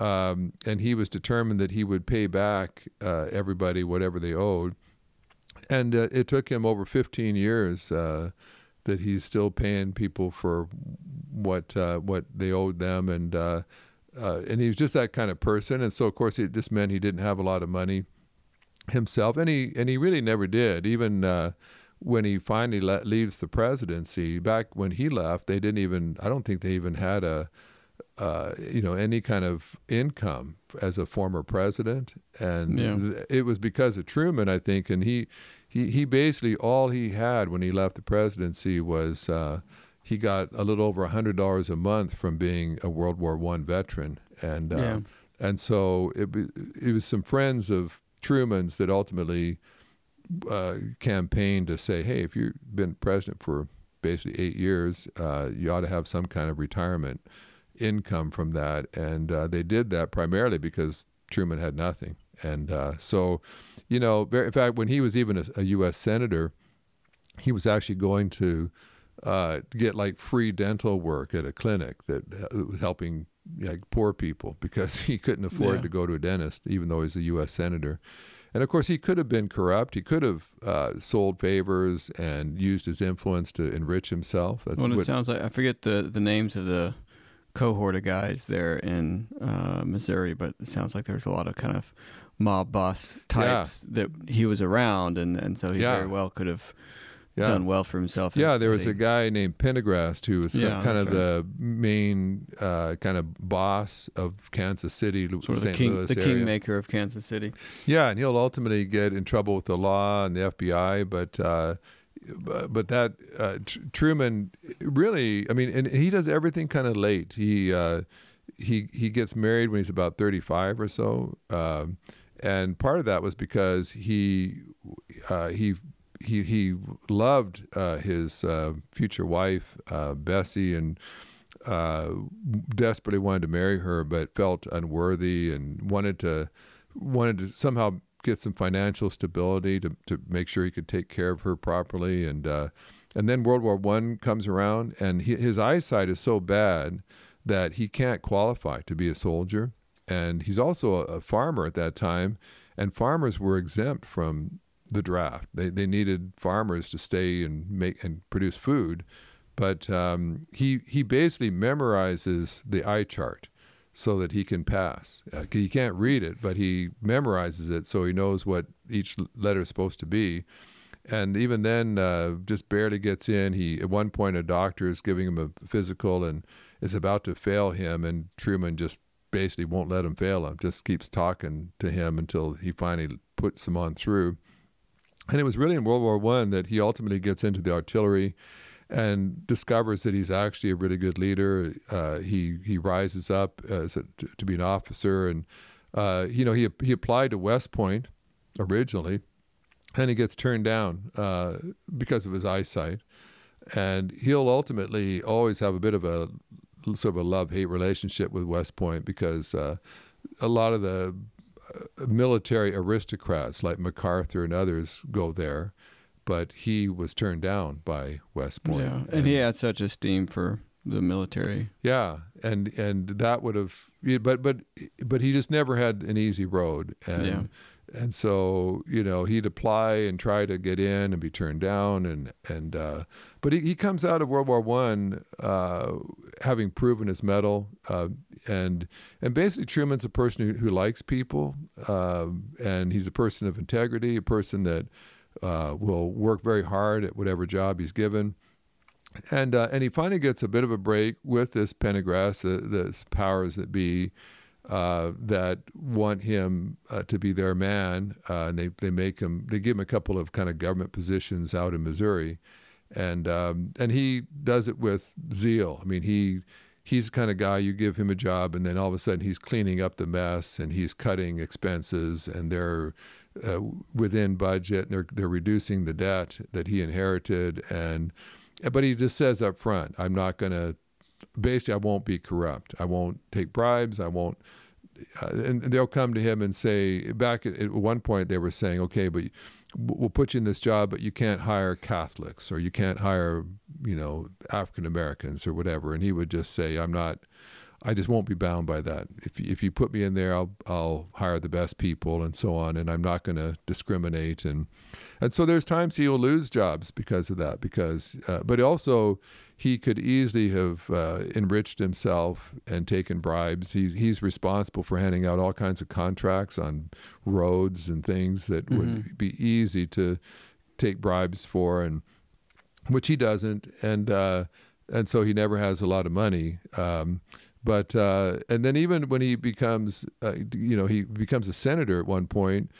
um, 0.00 0.54
and 0.64 0.80
he 0.80 0.94
was 0.94 1.08
determined 1.08 1.60
that 1.60 1.72
he 1.72 1.84
would 1.84 2.06
pay 2.06 2.26
back 2.26 2.88
uh, 3.02 3.26
everybody 3.30 3.84
whatever 3.84 4.18
they 4.18 4.32
owed. 4.32 4.74
And 5.68 5.94
uh, 5.94 6.08
it 6.10 6.28
took 6.28 6.50
him 6.50 6.64
over 6.64 6.86
15 6.86 7.36
years 7.36 7.92
uh, 7.92 8.30
that 8.84 9.00
he's 9.00 9.24
still 9.24 9.50
paying 9.50 9.92
people 9.92 10.30
for 10.30 10.68
what 11.30 11.76
uh, 11.76 11.98
what 11.98 12.24
they 12.34 12.52
owed 12.52 12.78
them, 12.78 13.10
and 13.10 13.34
uh, 13.34 13.62
and 14.16 14.62
he 14.62 14.68
was 14.68 14.76
just 14.76 14.94
that 14.94 15.12
kind 15.12 15.30
of 15.30 15.40
person. 15.40 15.82
And 15.82 15.92
so, 15.92 16.06
of 16.06 16.14
course, 16.14 16.38
it 16.38 16.52
just 16.52 16.72
meant 16.72 16.90
he 16.90 16.98
didn't 16.98 17.20
have 17.20 17.38
a 17.38 17.42
lot 17.42 17.62
of 17.62 17.68
money 17.68 18.04
himself, 18.92 19.36
and 19.36 19.48
he 19.48 19.72
and 19.76 19.88
he 19.88 19.96
really 19.96 20.20
never 20.20 20.46
did. 20.46 20.86
Even 20.86 21.24
uh, 21.24 21.52
when 22.00 22.24
he 22.24 22.38
finally 22.38 22.80
le- 22.80 23.02
leaves 23.04 23.38
the 23.38 23.48
presidency, 23.48 24.38
back 24.38 24.74
when 24.76 24.92
he 24.92 25.08
left, 25.08 25.46
they 25.46 25.58
didn't 25.60 25.78
even. 25.78 26.16
I 26.20 26.28
don't 26.28 26.44
think 26.44 26.60
they 26.62 26.72
even 26.72 26.94
had 26.94 27.24
a. 27.24 27.48
Uh, 28.16 28.52
you 28.58 28.82
know 28.82 28.94
any 28.94 29.20
kind 29.20 29.44
of 29.44 29.76
income 29.88 30.56
as 30.82 30.98
a 30.98 31.06
former 31.06 31.44
president, 31.44 32.14
and 32.40 32.78
Yeah. 32.78 33.22
it 33.30 33.44
was 33.44 33.58
because 33.60 33.96
of 33.96 34.06
Truman, 34.06 34.48
I 34.48 34.58
think, 34.58 34.90
and 34.90 35.04
he 35.04 35.28
he 35.68 35.90
he 35.90 36.04
basically 36.04 36.56
all 36.56 36.88
he 36.88 37.10
had 37.10 37.48
when 37.48 37.62
he 37.62 37.70
left 37.70 37.94
the 37.94 38.02
presidency 38.02 38.80
was 38.80 39.28
uh, 39.28 39.60
he 40.02 40.16
got 40.16 40.48
a 40.52 40.64
little 40.64 40.84
over 40.84 41.04
a 41.04 41.08
hundred 41.08 41.36
dollars 41.36 41.70
a 41.70 41.76
month 41.76 42.14
from 42.14 42.36
being 42.38 42.78
a 42.82 42.88
World 42.88 43.20
War 43.20 43.36
One 43.36 43.64
veteran, 43.64 44.18
and 44.42 44.72
uh, 44.72 44.76
Yeah. 44.76 45.00
and 45.38 45.60
so 45.60 46.10
it 46.16 46.28
it 46.82 46.92
was 46.92 47.04
some 47.04 47.22
friends 47.22 47.70
of 47.70 48.00
Truman's 48.20 48.76
that 48.76 48.90
ultimately 48.90 49.58
uh, 50.50 50.76
campaigned 51.00 51.66
to 51.68 51.78
say, 51.78 52.02
hey, 52.02 52.22
if 52.22 52.36
you've 52.36 52.54
been 52.74 52.94
president 52.94 53.42
for 53.42 53.68
basically 54.02 54.38
eight 54.38 54.56
years, 54.56 55.08
uh, 55.18 55.48
you 55.54 55.72
ought 55.72 55.80
to 55.80 55.88
have 55.88 56.06
some 56.06 56.26
kind 56.26 56.50
of 56.50 56.58
retirement 56.58 57.20
income 57.78 58.30
from 58.30 58.52
that, 58.52 58.86
and 58.96 59.32
uh, 59.32 59.46
they 59.46 59.62
did 59.62 59.90
that 59.90 60.10
primarily 60.10 60.58
because 60.58 61.06
Truman 61.30 61.58
had 61.58 61.76
nothing, 61.76 62.16
and 62.42 62.70
uh, 62.70 62.92
so 62.98 63.40
you 63.88 63.98
know, 63.98 64.24
ver- 64.24 64.44
in 64.44 64.52
fact, 64.52 64.76
when 64.76 64.88
he 64.88 65.00
was 65.00 65.16
even 65.16 65.38
a, 65.38 65.44
a 65.56 65.62
U.S. 65.62 65.96
senator, 65.96 66.52
he 67.40 67.52
was 67.52 67.66
actually 67.66 67.94
going 67.94 68.30
to 68.30 68.70
uh, 69.22 69.60
get 69.70 69.94
like 69.94 70.18
free 70.18 70.52
dental 70.52 71.00
work 71.00 71.34
at 71.34 71.44
a 71.44 71.52
clinic 71.52 72.06
that 72.06 72.24
uh, 72.34 72.64
was 72.64 72.80
helping 72.80 73.26
like 73.60 73.80
poor 73.90 74.12
people 74.12 74.56
because 74.60 75.00
he 75.08 75.18
couldn't 75.18 75.44
afford 75.44 75.76
Yeah. 75.76 75.82
to 75.82 75.88
go 75.88 76.06
to 76.06 76.14
a 76.14 76.18
dentist, 76.18 76.66
even 76.66 76.88
though 76.88 77.02
he's 77.02 77.16
a 77.16 77.22
U.S. 77.22 77.52
senator. 77.52 77.98
And 78.54 78.62
of 78.62 78.68
course, 78.70 78.86
he 78.86 78.96
could 78.98 79.18
have 79.18 79.28
been 79.28 79.48
corrupt. 79.48 79.94
He 79.94 80.00
could 80.02 80.22
have 80.22 80.48
uh, 80.64 80.98
sold 80.98 81.38
favors 81.38 82.10
and 82.18 82.58
used 82.58 82.86
his 82.86 83.00
influence 83.02 83.52
to 83.52 83.62
enrich 83.74 84.08
himself. 84.10 84.62
That's 84.66 84.80
Well, 84.80 84.90
it 84.92 84.96
what- 84.96 85.06
sounds 85.06 85.28
like 85.28 85.42
I 85.42 85.48
forget 85.50 85.82
the 85.82 86.02
the 86.02 86.20
names 86.20 86.56
of 86.56 86.64
the 86.66 86.94
cohort 87.54 87.94
of 87.96 88.04
guys 88.04 88.46
there 88.46 88.76
in 88.78 89.28
uh, 89.40 89.82
Missouri, 89.84 90.32
but 90.34 90.54
it 90.60 90.68
sounds 90.68 90.94
like 90.94 91.04
there's 91.06 91.26
a 91.26 91.30
lot 91.30 91.46
of 91.46 91.56
kind 91.56 91.76
of 91.76 91.92
mob 92.38 92.70
boss 92.72 93.18
types 93.28 93.80
that 93.80 94.10
he 94.28 94.46
was 94.46 94.62
around, 94.62 95.18
and 95.18 95.36
and 95.36 95.58
so 95.58 95.72
he 95.72 95.82
Yeah. 95.82 95.96
very 95.96 96.06
well 96.06 96.30
could 96.30 96.46
have 96.46 96.72
yeah. 97.38 97.48
done 97.48 97.66
well 97.66 97.84
for 97.84 97.98
himself. 97.98 98.36
Yeah, 98.36 98.58
there 98.58 98.70
was 98.70 98.86
a 98.86 98.94
guy 98.94 99.30
named 99.30 99.58
Pendergast 99.58 100.26
who 100.26 100.40
was 100.42 100.54
uh, 100.54 100.58
Yeah, 100.58 100.82
kind 100.82 100.98
of 100.98 101.06
that's 101.06 101.16
the 101.16 101.46
main 101.58 102.46
uh, 102.60 102.96
kind 102.96 103.16
of 103.16 103.48
boss 103.48 104.08
of 104.16 104.50
Kansas 104.50 104.92
City, 104.94 105.28
sort 105.28 105.48
of 105.48 105.60
the 105.60 105.72
king, 105.72 105.94
Louis 105.94 106.06
the 106.06 106.20
area. 106.20 106.34
kingmaker 106.34 106.76
of 106.76 106.88
Kansas 106.88 107.24
City. 107.26 107.52
Yeah, 107.86 108.08
and 108.08 108.18
he'll 108.18 108.36
ultimately 108.36 108.84
get 108.84 109.12
in 109.12 109.24
trouble 109.24 109.54
with 109.54 109.66
the 109.66 109.76
law 109.78 110.24
and 110.24 110.36
the 110.36 110.52
FBI, 110.52 111.08
but 111.08 111.38
uh, 111.40 111.76
but 112.68 112.88
that 112.88 113.14
uh, 113.38 113.58
Tr- 113.64 113.78
Truman 113.92 114.50
really, 114.80 115.46
I 115.48 115.52
mean, 115.52 115.70
and 115.70 115.86
he 115.86 116.10
does 116.10 116.28
everything 116.28 116.68
kind 116.68 116.86
of 116.86 116.96
late. 116.96 117.34
He 117.34 117.72
uh, 117.72 118.02
he 118.56 118.88
he 118.92 119.08
gets 119.10 119.36
married 119.36 119.70
when 119.70 119.78
he's 119.78 119.88
about 119.88 120.18
thirty 120.18 120.40
five 120.40 120.80
or 120.80 120.88
so, 120.88 121.38
um, 121.50 121.96
and 122.40 122.78
part 122.78 122.98
of 122.98 123.04
that 123.06 123.22
was 123.22 123.34
because 123.34 123.92
he 123.92 124.56
uh, 125.28 125.48
he. 125.48 125.74
He 126.20 126.42
he 126.42 126.74
loved 127.08 127.66
uh, 127.74 127.98
his 127.98 128.44
uh, 128.44 128.74
future 128.90 129.26
wife 129.26 129.76
uh, 129.90 130.14
Bessie 130.14 130.74
and 130.74 130.98
uh, 131.64 132.08
desperately 132.74 133.18
wanted 133.18 133.42
to 133.42 133.48
marry 133.48 133.78
her, 133.80 134.04
but 134.04 134.34
felt 134.34 134.66
unworthy 134.72 135.52
and 135.52 135.90
wanted 135.90 136.18
to 136.20 136.50
wanted 136.94 137.38
to 137.38 137.48
somehow 137.48 138.00
get 138.24 138.40
some 138.40 138.52
financial 138.52 139.10
stability 139.10 139.78
to, 139.80 139.96
to 140.06 140.18
make 140.28 140.48
sure 140.48 140.64
he 140.64 140.70
could 140.70 140.88
take 140.88 141.08
care 141.08 141.30
of 141.30 141.42
her 141.42 141.56
properly. 141.56 142.26
And 142.26 142.46
uh, 142.46 142.68
and 143.14 143.28
then 143.28 143.42
World 143.42 143.62
War 143.62 143.76
One 143.76 144.16
comes 144.16 144.46
around, 144.46 144.94
and 145.00 145.22
he, 145.22 145.36
his 145.36 145.58
eyesight 145.58 146.08
is 146.08 146.20
so 146.20 146.40
bad 146.40 147.02
that 147.46 147.74
he 147.74 147.88
can't 147.88 148.22
qualify 148.22 148.80
to 148.82 148.94
be 148.94 149.08
a 149.08 149.14
soldier. 149.14 149.72
And 150.06 150.42
he's 150.42 150.58
also 150.58 150.94
a, 150.94 151.02
a 151.04 151.20
farmer 151.20 151.66
at 151.66 151.74
that 151.74 151.94
time, 151.94 152.38
and 152.76 152.94
farmers 152.94 153.38
were 153.38 153.56
exempt 153.56 154.04
from 154.04 154.60
the 154.90 155.02
draft. 155.02 155.48
They 155.54 155.68
they 155.68 155.86
needed 155.86 156.32
farmers 156.36 156.90
to 156.90 156.98
stay 156.98 157.44
and 157.44 157.70
make 157.70 158.02
and 158.02 158.28
produce 158.30 158.56
food, 158.56 159.04
but 159.56 159.88
um, 159.90 160.46
he 160.52 160.80
he 160.86 161.02
basically 161.02 161.50
memorizes 161.50 162.62
the 162.66 162.84
eye 162.84 163.04
chart 163.04 163.48
so 163.92 164.18
that 164.18 164.32
he 164.32 164.44
can 164.44 164.64
pass. 164.64 165.22
Uh, 165.32 165.44
he 165.50 165.68
can't 165.68 165.94
read 165.94 166.22
it, 166.22 166.40
but 166.40 166.56
he 166.56 166.90
memorizes 167.04 167.68
it 167.68 167.86
so 167.86 168.04
he 168.04 168.12
knows 168.12 168.46
what 168.46 168.66
each 168.88 169.16
letter 169.36 169.62
is 169.62 169.68
supposed 169.68 169.98
to 169.98 170.06
be. 170.06 170.44
And 171.10 171.36
even 171.36 171.62
then, 171.62 171.98
uh, 171.98 172.36
just 172.44 172.68
barely 172.68 172.98
gets 172.98 173.28
in. 173.28 173.54
He 173.54 173.80
at 173.80 173.90
one 173.90 174.10
point 174.10 174.36
a 174.36 174.42
doctor 174.42 174.88
is 174.88 175.00
giving 175.00 175.26
him 175.26 175.38
a 175.38 175.66
physical 175.66 176.22
and 176.22 176.46
is 176.80 176.94
about 176.94 177.24
to 177.24 177.34
fail 177.34 177.70
him, 177.70 178.04
and 178.04 178.28
Truman 178.36 178.76
just 178.76 179.00
basically 179.30 179.64
won't 179.64 179.88
let 179.88 180.04
him 180.04 180.14
fail 180.14 180.46
him. 180.46 180.56
Just 180.60 180.84
keeps 180.84 181.08
talking 181.08 181.72
to 181.78 181.90
him 181.90 182.18
until 182.18 182.54
he 182.54 182.72
finally 182.72 183.18
puts 183.36 183.66
him 183.66 183.76
on 183.76 183.94
through. 183.94 184.36
And 185.30 185.40
it 185.40 185.44
was 185.44 185.56
really 185.56 185.74
in 185.74 185.84
World 185.84 186.02
War 186.02 186.18
One 186.18 186.50
that 186.50 186.68
he 186.68 186.80
ultimately 186.80 187.18
gets 187.18 187.44
into 187.44 187.60
the 187.60 187.72
artillery 187.72 188.34
and 188.90 189.46
discovers 189.46 190.02
that 190.02 190.14
he's 190.14 190.30
actually 190.30 190.70
a 190.70 190.74
really 190.74 190.96
good 190.96 191.18
leader. 191.18 191.74
Uh, 191.90 192.18
he 192.18 192.58
he 192.64 192.78
rises 192.78 193.30
up 193.30 193.60
as 193.68 193.96
a, 193.96 194.04
to, 194.16 194.28
to 194.38 194.44
be 194.44 194.54
an 194.54 194.60
officer, 194.60 195.28
and 195.28 195.44
uh, 195.94 196.26
you 196.28 196.44
know 196.44 196.52
he 196.52 196.68
he 196.82 196.92
applied 196.92 197.30
to 197.32 197.38
West 197.38 197.72
Point 197.72 198.08
originally, 198.58 199.20
and 199.94 200.08
he 200.08 200.14
gets 200.14 200.34
turned 200.34 200.64
down 200.64 201.10
uh, 201.16 201.58
because 201.96 202.26
of 202.26 202.32
his 202.32 202.44
eyesight. 202.44 203.00
And 203.74 204.12
he'll 204.12 204.48
ultimately 204.48 205.20
always 205.22 205.58
have 205.58 205.74
a 205.74 205.80
bit 205.80 205.92
of 205.92 206.02
a 206.02 206.28
sort 206.94 207.14
of 207.14 207.16
a 207.16 207.22
love 207.22 207.50
hate 207.50 207.66
relationship 207.66 208.32
with 208.32 208.44
West 208.44 208.76
Point 208.76 209.04
because 209.04 209.54
uh, 209.54 209.76
a 210.40 210.48
lot 210.48 210.72
of 210.72 210.80
the 210.80 211.14
military 212.06 212.74
aristocrats 212.74 213.62
like 213.62 213.78
MacArthur 213.78 214.44
and 214.44 214.52
others 214.52 215.00
go 215.10 215.32
there, 215.32 215.72
but 216.24 216.52
he 216.52 216.88
was 216.88 217.14
turned 217.14 217.42
down 217.42 217.80
by 217.84 218.20
West 218.34 218.64
Point. 218.64 218.80
Yeah, 218.82 219.02
and 219.16 219.26
he 219.26 219.34
had 219.34 219.56
such 219.56 219.80
esteem 219.80 220.26
for 220.26 220.60
the 220.84 221.02
military. 221.02 221.70
yeah, 221.82 222.18
and 222.42 222.68
and 222.78 223.08
that 223.18 223.42
would 223.42 223.54
have, 223.54 223.74
but 224.22 224.42
but 224.42 224.58
but 225.04 225.20
he 225.20 225.32
just 225.32 225.50
never 225.50 225.76
had 225.76 226.02
an 226.02 226.16
easy 226.16 226.46
road, 226.46 226.94
and 227.06 227.26
Yeah. 227.26 227.42
And 227.94 228.14
so 228.14 228.82
you 228.86 229.02
know 229.02 229.24
he'd 229.24 229.46
apply 229.46 229.94
and 229.94 230.18
try 230.18 230.46
to 230.46 230.58
get 230.58 230.78
in 230.78 231.12
and 231.12 231.20
be 231.20 231.30
turned 231.30 231.60
down, 231.60 232.04
and 232.04 232.32
and 232.48 232.76
uh, 232.76 233.04
but 233.40 233.52
he, 233.52 233.60
he 233.60 233.74
comes 233.74 234.04
out 234.04 234.20
of 234.20 234.28
World 234.28 234.46
War 234.46 234.60
One 234.60 235.24
uh, 235.40 235.92
having 236.42 236.70
proven 236.70 237.08
his 237.08 237.22
mettle, 237.22 237.68
uh, 237.88 238.08
and 238.46 238.88
and 239.22 239.32
basically 239.32 239.66
Truman's 239.66 240.04
a 240.04 240.10
person 240.10 240.46
who, 240.46 240.58
who 240.58 240.68
likes 240.68 241.02
people, 241.02 241.54
uh, 241.86 242.26
and 242.62 242.92
he's 242.92 243.06
a 243.06 243.12
person 243.12 243.48
of 243.48 243.58
integrity, 243.58 244.16
a 244.16 244.22
person 244.22 244.64
that 244.64 244.86
uh, 245.42 245.74
will 245.78 246.10
work 246.10 246.42
very 246.42 246.64
hard 246.64 247.04
at 247.04 247.16
whatever 247.16 247.46
job 247.46 247.80
he's 247.80 247.92
given. 247.92 248.34
And 249.30 249.54
uh, 249.54 249.68
and 249.72 249.82
he 249.82 249.88
finally 249.88 250.18
gets 250.18 250.42
a 250.42 250.48
bit 250.48 250.64
of 250.64 250.70
a 250.70 250.78
break 250.78 251.16
with 251.24 251.52
this 251.52 251.72
Pendergast, 251.72 252.42
the, 252.42 252.58
the 252.58 253.04
powers 253.10 253.56
that 253.56 253.72
be, 253.72 254.10
uh, 254.68 255.12
that 255.18 255.58
want 255.74 256.22
him 256.22 256.76
uh, 256.90 257.02
to 257.04 257.18
be 257.18 257.32
their 257.32 257.54
man, 257.54 258.16
uh, 258.28 258.46
and 258.48 258.58
they 258.58 258.68
they 258.78 258.90
make 258.90 259.20
him 259.20 259.46
they 259.50 259.58
give 259.58 259.76
him 259.76 259.80
a 259.80 259.86
couple 259.86 260.18
of 260.18 260.32
kind 260.32 260.48
of 260.48 260.58
government 260.58 260.92
positions 260.92 261.54
out 261.54 261.74
in 261.74 261.82
Missouri, 261.82 262.38
and 262.94 263.26
um, 263.28 263.72
and 263.78 263.92
he 263.92 264.22
does 264.44 264.68
it 264.68 264.78
with 264.78 265.14
zeal. 265.32 265.80
I 265.82 265.84
mean 265.84 266.02
he. 266.02 266.40
He's 266.84 267.04
the 267.04 267.10
kind 267.10 267.30
of 267.30 267.36
guy 267.36 267.58
you 267.58 267.74
give 267.74 267.96
him 267.96 268.08
a 268.08 268.14
job, 268.14 268.54
and 268.54 268.64
then 268.64 268.78
all 268.78 268.88
of 268.88 268.94
a 268.94 268.98
sudden 268.98 269.20
he's 269.20 269.38
cleaning 269.38 269.78
up 269.78 269.98
the 269.98 270.06
mess, 270.06 270.58
and 270.58 270.72
he's 270.72 270.94
cutting 270.94 271.38
expenses, 271.38 272.26
and 272.26 272.50
they're 272.50 272.94
uh, 273.46 273.60
within 273.94 274.36
budget, 274.36 274.84
and 274.86 274.92
they're 274.92 275.06
they're 275.12 275.28
reducing 275.28 275.84
the 275.84 275.92
debt 275.92 276.38
that 276.52 276.66
he 276.66 276.80
inherited, 276.80 277.62
and 277.68 278.10
but 278.72 278.84
he 278.84 278.94
just 278.94 279.16
says 279.16 279.40
up 279.42 279.56
front, 279.56 279.94
I'm 279.98 280.14
not 280.14 280.36
going 280.36 280.52
to, 280.52 280.76
basically, 281.40 281.74
I 281.74 281.78
won't 281.78 282.04
be 282.04 282.18
corrupt. 282.18 282.74
I 282.78 282.84
won't 282.84 283.20
take 283.30 283.52
bribes. 283.52 284.00
I 284.00 284.08
won't, 284.08 284.38
uh, 285.22 285.28
and 285.28 285.62
they'll 285.62 285.86
come 285.86 286.14
to 286.14 286.20
him 286.20 286.42
and 286.42 286.54
say, 286.54 287.12
back 287.12 287.46
at, 287.46 287.70
one 287.72 288.00
point, 288.00 288.28
they 288.28 288.38
were 288.38 288.50
saying, 288.50 288.80
okay, 288.80 289.08
but 289.08 289.24
we'll 289.76 290.10
put 290.10 290.34
you 290.34 290.38
in 290.38 290.44
this 290.44 290.60
job, 290.60 290.90
but 290.90 291.00
you 291.00 291.12
can't 291.12 291.42
hire 291.42 291.74
Catholics 291.74 292.50
or 292.50 292.58
you 292.58 292.70
can't 292.70 293.00
hire, 293.00 293.44
you 293.84 293.96
know, 293.96 294.28
African 294.50 294.86
Americans 294.86 295.46
or 295.46 295.52
whatever. 295.52 295.94
And 295.94 296.02
he 296.02 296.12
would 296.12 296.30
just 296.30 296.52
say, 296.52 296.76
I'm 296.76 296.92
not, 296.92 297.18
I 297.82 297.94
just 297.94 298.08
won't 298.08 298.26
be 298.26 298.34
bound 298.34 298.66
by 298.66 298.80
that. 298.80 299.06
If 299.22 299.38
if 299.38 299.62
you 299.62 299.70
put 299.70 299.92
me 299.92 300.02
in 300.02 300.14
there, 300.14 300.34
I'll 300.34 300.50
I'll 300.66 301.06
hire 301.14 301.38
the 301.38 301.48
best 301.48 301.78
people 301.78 302.22
and 302.24 302.34
so 302.34 302.56
on, 302.56 302.76
and 302.76 302.90
I'm 302.90 303.02
not 303.02 303.22
going 303.22 303.36
to 303.36 303.54
discriminate 303.66 304.44
and 304.44 304.66
and 305.20 305.32
so 305.32 305.46
there's 305.46 305.64
times 305.64 305.94
he'll 305.96 306.18
lose 306.18 306.50
jobs 306.50 306.90
because 306.90 307.30
of 307.30 307.36
that. 307.36 307.60
Because 307.60 308.16
uh, 308.26 308.40
but 308.44 308.58
also 308.58 309.20
he 309.60 309.76
could 309.76 309.98
easily 309.98 310.50
have 310.50 310.88
uh, 310.88 311.24
enriched 311.34 311.80
himself 311.80 312.54
and 312.64 312.86
taken 312.86 313.18
bribes. 313.18 313.72
He's 313.72 313.94
he's 313.94 314.22
responsible 314.22 314.84
for 314.84 314.98
handing 314.98 315.26
out 315.26 315.40
all 315.40 315.52
kinds 315.52 315.80
of 315.80 315.88
contracts 315.88 316.58
on 316.58 316.90
roads 317.24 317.88
and 317.88 318.06
things 318.06 318.46
that 318.46 318.66
mm-hmm. 318.66 318.78
would 318.78 319.18
be 319.18 319.34
easy 319.44 319.84
to 319.88 320.18
take 320.78 321.00
bribes 321.00 321.44
for, 321.44 321.82
and 321.82 322.02
which 322.88 323.08
he 323.08 323.16
doesn't. 323.16 323.66
And 323.82 324.08
uh, 324.12 324.44
and 324.92 325.08
so 325.08 325.22
he 325.22 325.34
never 325.34 325.58
has 325.58 325.80
a 325.80 325.86
lot 325.86 326.06
of 326.06 326.12
money. 326.12 326.60
Um, 326.76 327.20
but 327.64 327.96
uh, 327.96 328.38
and 328.48 328.64
then 328.64 328.76
even 328.76 329.08
when 329.08 329.22
he 329.22 329.34
becomes, 329.34 330.06
uh, 330.22 330.34
you 330.54 330.76
know, 330.76 330.86
he 330.86 331.02
becomes 331.02 331.48
a 331.48 331.52
senator 331.52 331.98
at 331.98 332.06
one 332.06 332.28
point, 332.28 332.70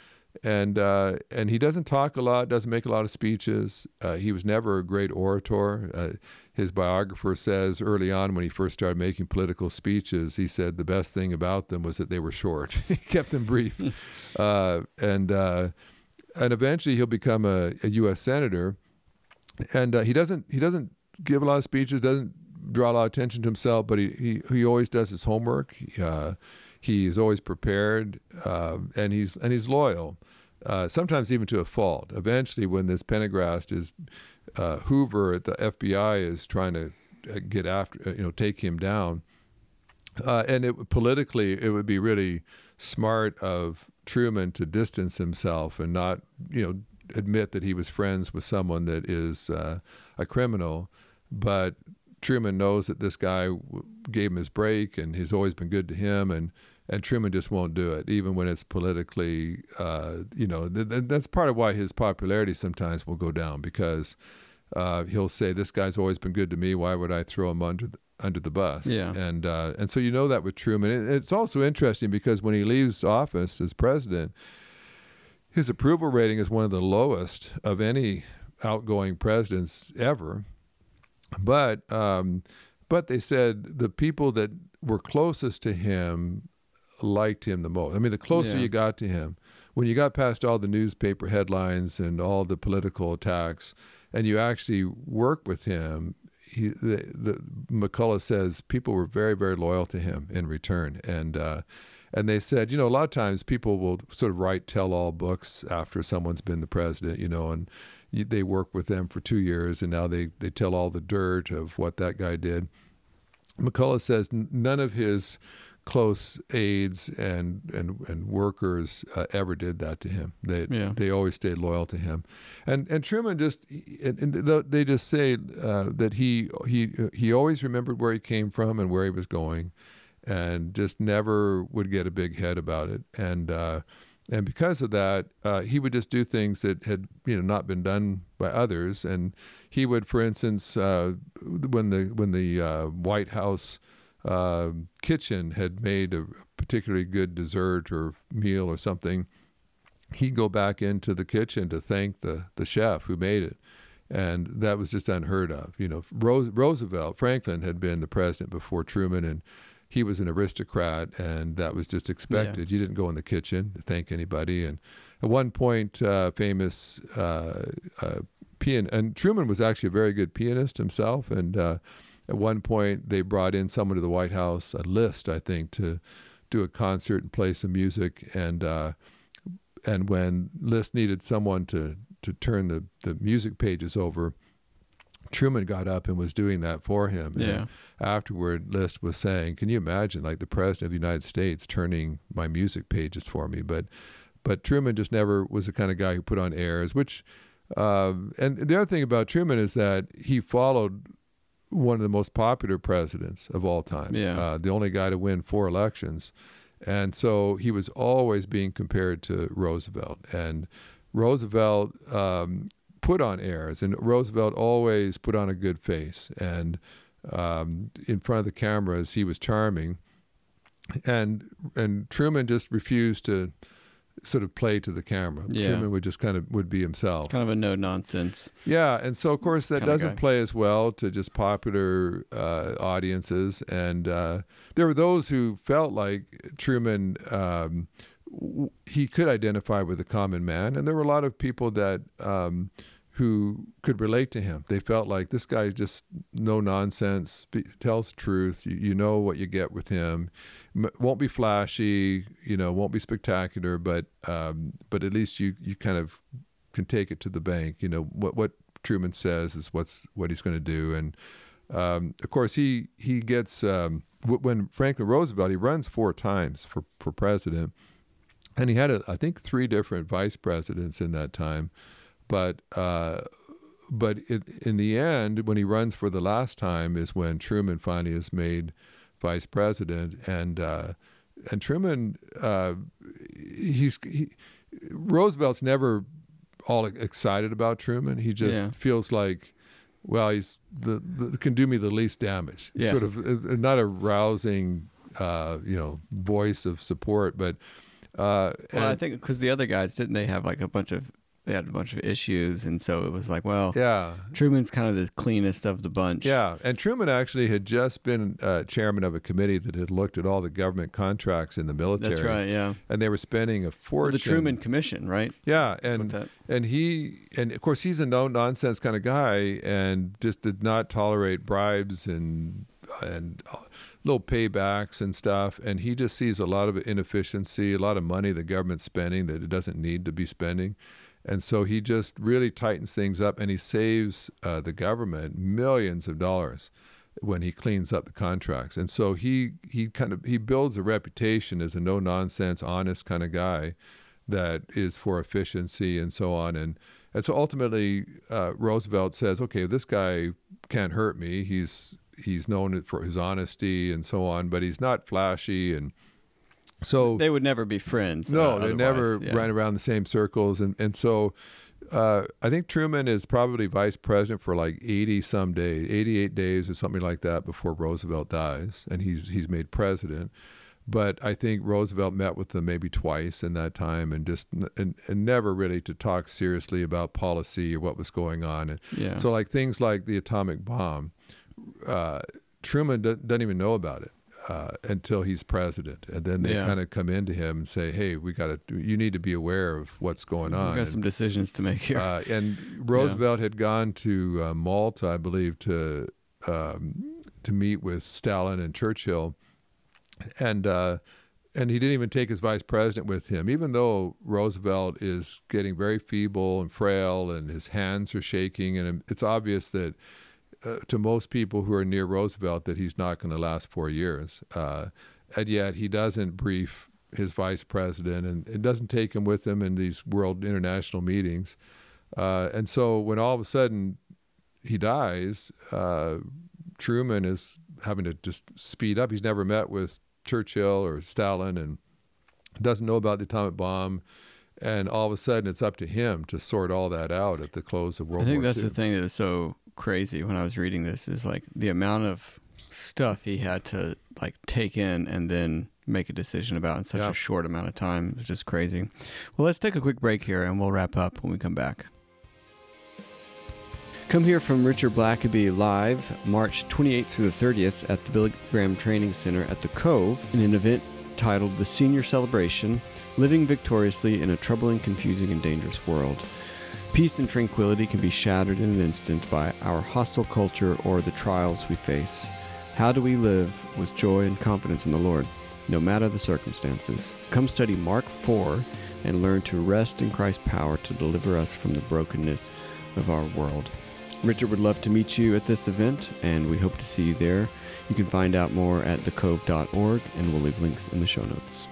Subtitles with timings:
[0.43, 3.85] and uh, and he doesn't talk a lot, doesn't make a lot of speeches.
[4.01, 5.91] Uh, he was never a great orator.
[5.93, 6.17] Uh,
[6.59, 10.83] his biographer says early on when he first started making political speeches, he said the
[10.83, 12.73] best thing about them was that they were short.
[12.87, 13.75] he kept them brief,
[14.37, 15.31] uh, and
[16.35, 18.19] and eventually he'll become a, a U.S.
[18.19, 18.77] senator.
[19.73, 20.91] And he doesn't he doesn't
[21.23, 22.33] give a lot of speeches, doesn't
[22.71, 25.73] draw a lot of attention to himself, but he he, he always does his homework.
[25.73, 26.35] He, uh,
[26.79, 30.17] he's always prepared, uh, and he's and he's loyal.
[30.65, 32.11] Uh, sometimes even to a fault.
[32.13, 33.93] Eventually, when this Pendergast is
[34.55, 36.91] uh, Hoover at the FBI is trying to
[37.29, 39.21] uh, get after, uh, you know, take him down,
[40.25, 42.41] and it politically it would be really
[42.77, 46.79] smart of Truman to distance himself and not, you know,
[47.15, 50.89] admit that he was friends with someone that is a criminal.
[51.31, 51.75] But
[52.21, 53.49] Truman knows that this guy
[54.11, 56.51] gave him his break and he's always been good to him and
[56.89, 61.03] and Truman just won't do it even when it's politically uh, you know th- th-
[61.07, 64.15] that's part of why his popularity sometimes will go down because
[64.75, 66.75] uh, he'll say this guy's always been good to me.
[66.75, 68.85] Why would I throw him under the, under the bus?
[68.85, 69.13] Yeah.
[69.15, 70.91] And uh, and so you know that with Truman.
[70.91, 74.33] It, it's also interesting because when he leaves office as president
[75.51, 78.23] his approval rating is one of the lowest of any
[78.63, 80.45] outgoing presidents ever.
[81.39, 82.43] But um,
[82.87, 86.49] but they said the people that were closest to him
[87.03, 87.95] liked him the most.
[87.95, 88.63] I mean, the closer yeah.
[88.63, 89.37] you got to him,
[89.73, 93.73] when you got past all the newspaper headlines and all the political attacks,
[94.11, 99.55] and you actually work with him, he, the, the McCullough says people were very, very
[99.55, 101.61] loyal to him in return, and uh,
[102.11, 105.11] and they said, you know, a lot of times people will sort of write tell-all
[105.11, 107.69] books after someone's been the president, you know, and
[108.11, 111.51] they work with them for two years, and now they they tell all the dirt
[111.51, 112.67] of what that guy did.
[113.59, 115.37] McCullough says none of his
[115.85, 120.33] close aides and and and workers uh, ever did that to him.
[120.43, 120.93] They yeah.
[120.95, 122.23] they always stayed loyal to him,
[122.65, 123.65] and and Truman just
[124.03, 124.33] and, and
[124.71, 128.89] they just say uh, that he he he always remembered where he came from and
[128.89, 129.71] where he was going,
[130.25, 133.01] and just never would get a big head about it.
[133.17, 133.81] And uh,
[134.31, 137.67] and because of that, uh, he would just do things that had you know not
[137.67, 139.03] been done by others.
[139.03, 139.35] And
[139.69, 143.79] he would, for instance, uh, when the when the uh, White House
[144.25, 144.69] uh,
[145.01, 146.25] kitchen had made a
[146.57, 149.27] particularly good dessert or meal or something,
[150.15, 153.57] he'd go back into the kitchen to thank the the chef who made it.
[154.11, 155.75] And that was just unheard of.
[155.77, 159.43] You know, Rose, Roosevelt, Franklin had been the president before Truman, and
[159.87, 162.69] he was an aristocrat, and that was just expected.
[162.69, 162.73] Yeah.
[162.73, 164.65] You didn't go in the kitchen to thank anybody.
[164.65, 164.79] And
[165.21, 167.65] at one point, uh, famous uh,
[168.01, 168.19] uh,
[168.59, 171.31] pian and Truman was actually a very good pianist himself.
[171.31, 171.77] And uh,
[172.29, 175.71] at one point, they brought in someone to the White House, a List, I think,
[175.71, 175.99] to
[176.51, 178.29] do a concert and play some music.
[178.35, 178.93] And uh,
[179.85, 184.35] and when List needed someone to to turn the the music pages over
[185.31, 187.33] Truman got up and was doing that for him.
[187.35, 187.47] Yeah.
[187.47, 191.67] And afterward, List was saying, "Can you imagine, like the president of the United States
[191.67, 193.85] turning my music pages for me?" But,
[194.43, 196.95] but Truman just never was the kind of guy who put on airs.
[196.95, 197.23] Which,
[197.77, 201.05] uh, and the other thing about Truman is that he followed
[201.69, 204.15] one of the most popular presidents of all time.
[204.15, 204.39] Yeah.
[204.39, 206.31] Uh, the only guy to win four elections,
[206.85, 210.19] and so he was always being compared to Roosevelt.
[210.31, 210.67] And
[211.13, 212.69] Roosevelt um,
[213.01, 216.29] put on airs, and Roosevelt always put on a good face.
[216.37, 216.79] And
[217.31, 219.97] um, in front of the cameras, he was charming,
[221.05, 223.51] and and Truman just refused to
[224.23, 225.45] sort of play to the camera.
[225.49, 225.69] Yeah.
[225.69, 227.29] Truman would just kind of would be himself.
[227.29, 228.51] Kind of a no nonsense.
[228.65, 233.61] Yeah, and so of course that doesn't play as well to just popular uh, audiences.
[233.63, 234.41] And uh,
[234.75, 236.23] there were those who felt like
[236.57, 237.17] Truman.
[237.29, 237.87] Um,
[238.85, 242.01] he could identify with the common man, and there were a lot of people that
[242.19, 242.69] um,
[243.19, 244.63] who could relate to him.
[244.69, 247.47] They felt like this guy just no nonsense,
[247.79, 248.65] tells the truth.
[248.65, 250.29] You, you know what you get with him.
[250.99, 255.75] Won't be flashy, you know, won't be spectacular, but um, but at least you you
[255.75, 256.19] kind of
[256.73, 257.77] can take it to the bank.
[257.79, 258.51] You know what what
[258.83, 261.17] Truman says is what's what he's going to do, and
[261.73, 266.83] um, of course he he gets um, when Franklin Roosevelt he runs four times for
[266.99, 267.73] for president,
[268.55, 271.71] and he had a, I think three different vice presidents in that time,
[272.27, 272.61] but.
[272.75, 273.21] Uh,
[273.91, 277.79] but it, in the end, when he runs for the last time, is when Truman
[277.79, 278.71] finally is made
[279.19, 280.93] vice president, and uh,
[281.51, 282.73] and Truman, uh,
[283.35, 284.29] he's he,
[284.91, 286.03] Roosevelt's never
[286.67, 288.17] all excited about Truman.
[288.19, 288.69] He just Yeah.
[288.71, 289.53] feels like,
[290.03, 292.71] well, he's the, the can do me the least damage.
[292.75, 292.91] Yeah.
[292.91, 297.55] Sort of uh, not a rousing, uh, you know, voice of support, but.
[298.17, 301.09] Uh, Well, I think because the other guys didn't they have like a bunch of
[301.45, 304.87] they had a bunch of issues, and so it was like, well, yeah, Truman's kind
[304.87, 306.25] of the cleanest of the bunch.
[306.25, 310.17] Yeah, and Truman actually had just been uh, chairman of a committee that had looked
[310.17, 312.13] at all the government contracts in the military.
[312.13, 312.47] that's right.
[312.47, 314.11] Yeah, And they were spending a Or fortune.
[314.13, 315.31] the Truman Commission, right?
[315.45, 319.03] Yeah, That's and that- and he and of course he's a no nonsense kind of
[319.03, 322.65] guy, and just did not tolerate bribes and
[323.01, 323.41] and
[324.03, 325.59] little paybacks and stuff.
[325.63, 329.27] And he just sees a lot of inefficiency, a lot of money the government's spending
[329.27, 330.75] that it doesn't need to be spending.
[331.25, 336.07] And so he just really tightens things up, and he saves uh, the government millions
[336.07, 336.71] of dollars
[337.21, 338.77] when he cleans up the contracts.
[338.77, 343.05] And so he he kind of he builds a reputation as a no nonsense, honest
[343.05, 343.75] kind of guy
[344.27, 346.55] that is for efficiency and so on.
[346.55, 346.79] And
[347.13, 350.29] and so ultimately, uh, Roosevelt says, okay, this guy
[350.69, 351.43] can't hurt me.
[351.43, 355.91] He's he's known for his honesty and so on, but he's not flashy and
[356.81, 358.31] so They would never be friends.
[358.31, 359.35] no, uh, they never yeah.
[359.35, 361.33] ran around the same circles, and and so
[361.91, 366.35] uh, I think Truman is probably vice president for like eighty some days, eighty eight
[366.35, 370.31] days or something like that before Roosevelt dies, and he's he's made president.
[370.87, 374.95] But I think Roosevelt met with them maybe twice in that time, and just and,
[375.07, 378.69] and never really to talk seriously about policy or what was going on.
[378.71, 379.17] And Yeah.
[379.17, 381.11] so like things like the atomic bomb,
[381.85, 382.21] uh,
[382.63, 384.11] Truman do- doesn't even know about it
[384.49, 386.65] uh, until he's president, and then they Yeah.
[386.65, 388.77] kind of come into him and say, "Hey, we got to.
[388.79, 391.61] You need to be aware of what's going We've on." got And, some decisions to
[391.61, 391.99] make here.
[391.99, 392.57] uh, and
[392.89, 396.07] Roosevelt had gone to uh, Malta, I believe, to
[396.47, 396.95] um,
[397.43, 399.35] to meet with Stalin and Churchill,
[400.39, 400.97] and uh,
[401.53, 405.75] and he didn't even take his vice president with him, even though Roosevelt is getting
[405.75, 409.93] very feeble and frail, and his hands are shaking, and it's obvious that.
[410.63, 413.89] Uh, to most people who are near Roosevelt, that he's not going to last four
[413.89, 414.87] years, uh,
[415.35, 419.61] and yet he doesn't brief his vice president, and it doesn't take him with him
[419.61, 421.55] in these world international meetings.
[422.17, 423.97] Uh, and so when all of a sudden
[424.63, 426.17] he dies, uh,
[426.77, 429.11] Truman is having to just speed up.
[429.11, 431.77] He's never met with Churchill or Stalin and
[432.61, 434.01] doesn't know about the atomic bomb.
[434.61, 437.53] And all of a sudden, it's up to him to sort all that out at
[437.53, 438.31] the close of World War II.
[438.31, 438.63] I think War that's II.
[438.67, 442.05] the thing that is so crazy when I was reading this is like the amount
[442.05, 442.39] of
[442.69, 447.01] stuff he had to like take in and then make a decision about in such
[447.01, 447.09] Yeah.
[447.09, 448.13] a short amount of time.
[448.19, 448.89] It's just crazy.
[449.35, 451.87] Well, let's take a quick break hear and we'll wrap up when we come back.
[454.09, 458.75] Come here from Richard Blackaby live March 28th through the 30th at the Billy Graham
[458.75, 460.81] Training Center at the Cove in an event
[461.15, 462.81] titled The Senior Celebration
[463.17, 466.23] Living Victoriously in a Troubling, Confusing, and Dangerous World.
[466.93, 471.11] Peace and tranquility can be shattered in an instant by our hostile culture or the
[471.11, 472.27] trials we face.
[472.75, 475.27] How do we live with joy and confidence in the Lord,
[475.67, 477.13] no matter the circumstances?
[477.29, 478.63] Come study Mark 4
[479.05, 482.49] and learn to rest in Christ's power to deliver us from the brokenness
[482.95, 483.69] of our world.
[484.23, 487.13] Richard would love to meet you at this event, and we hope to see you
[487.13, 487.47] there.
[487.87, 491.67] You can find out more at thecove.org, and we'll leave links in the show notes.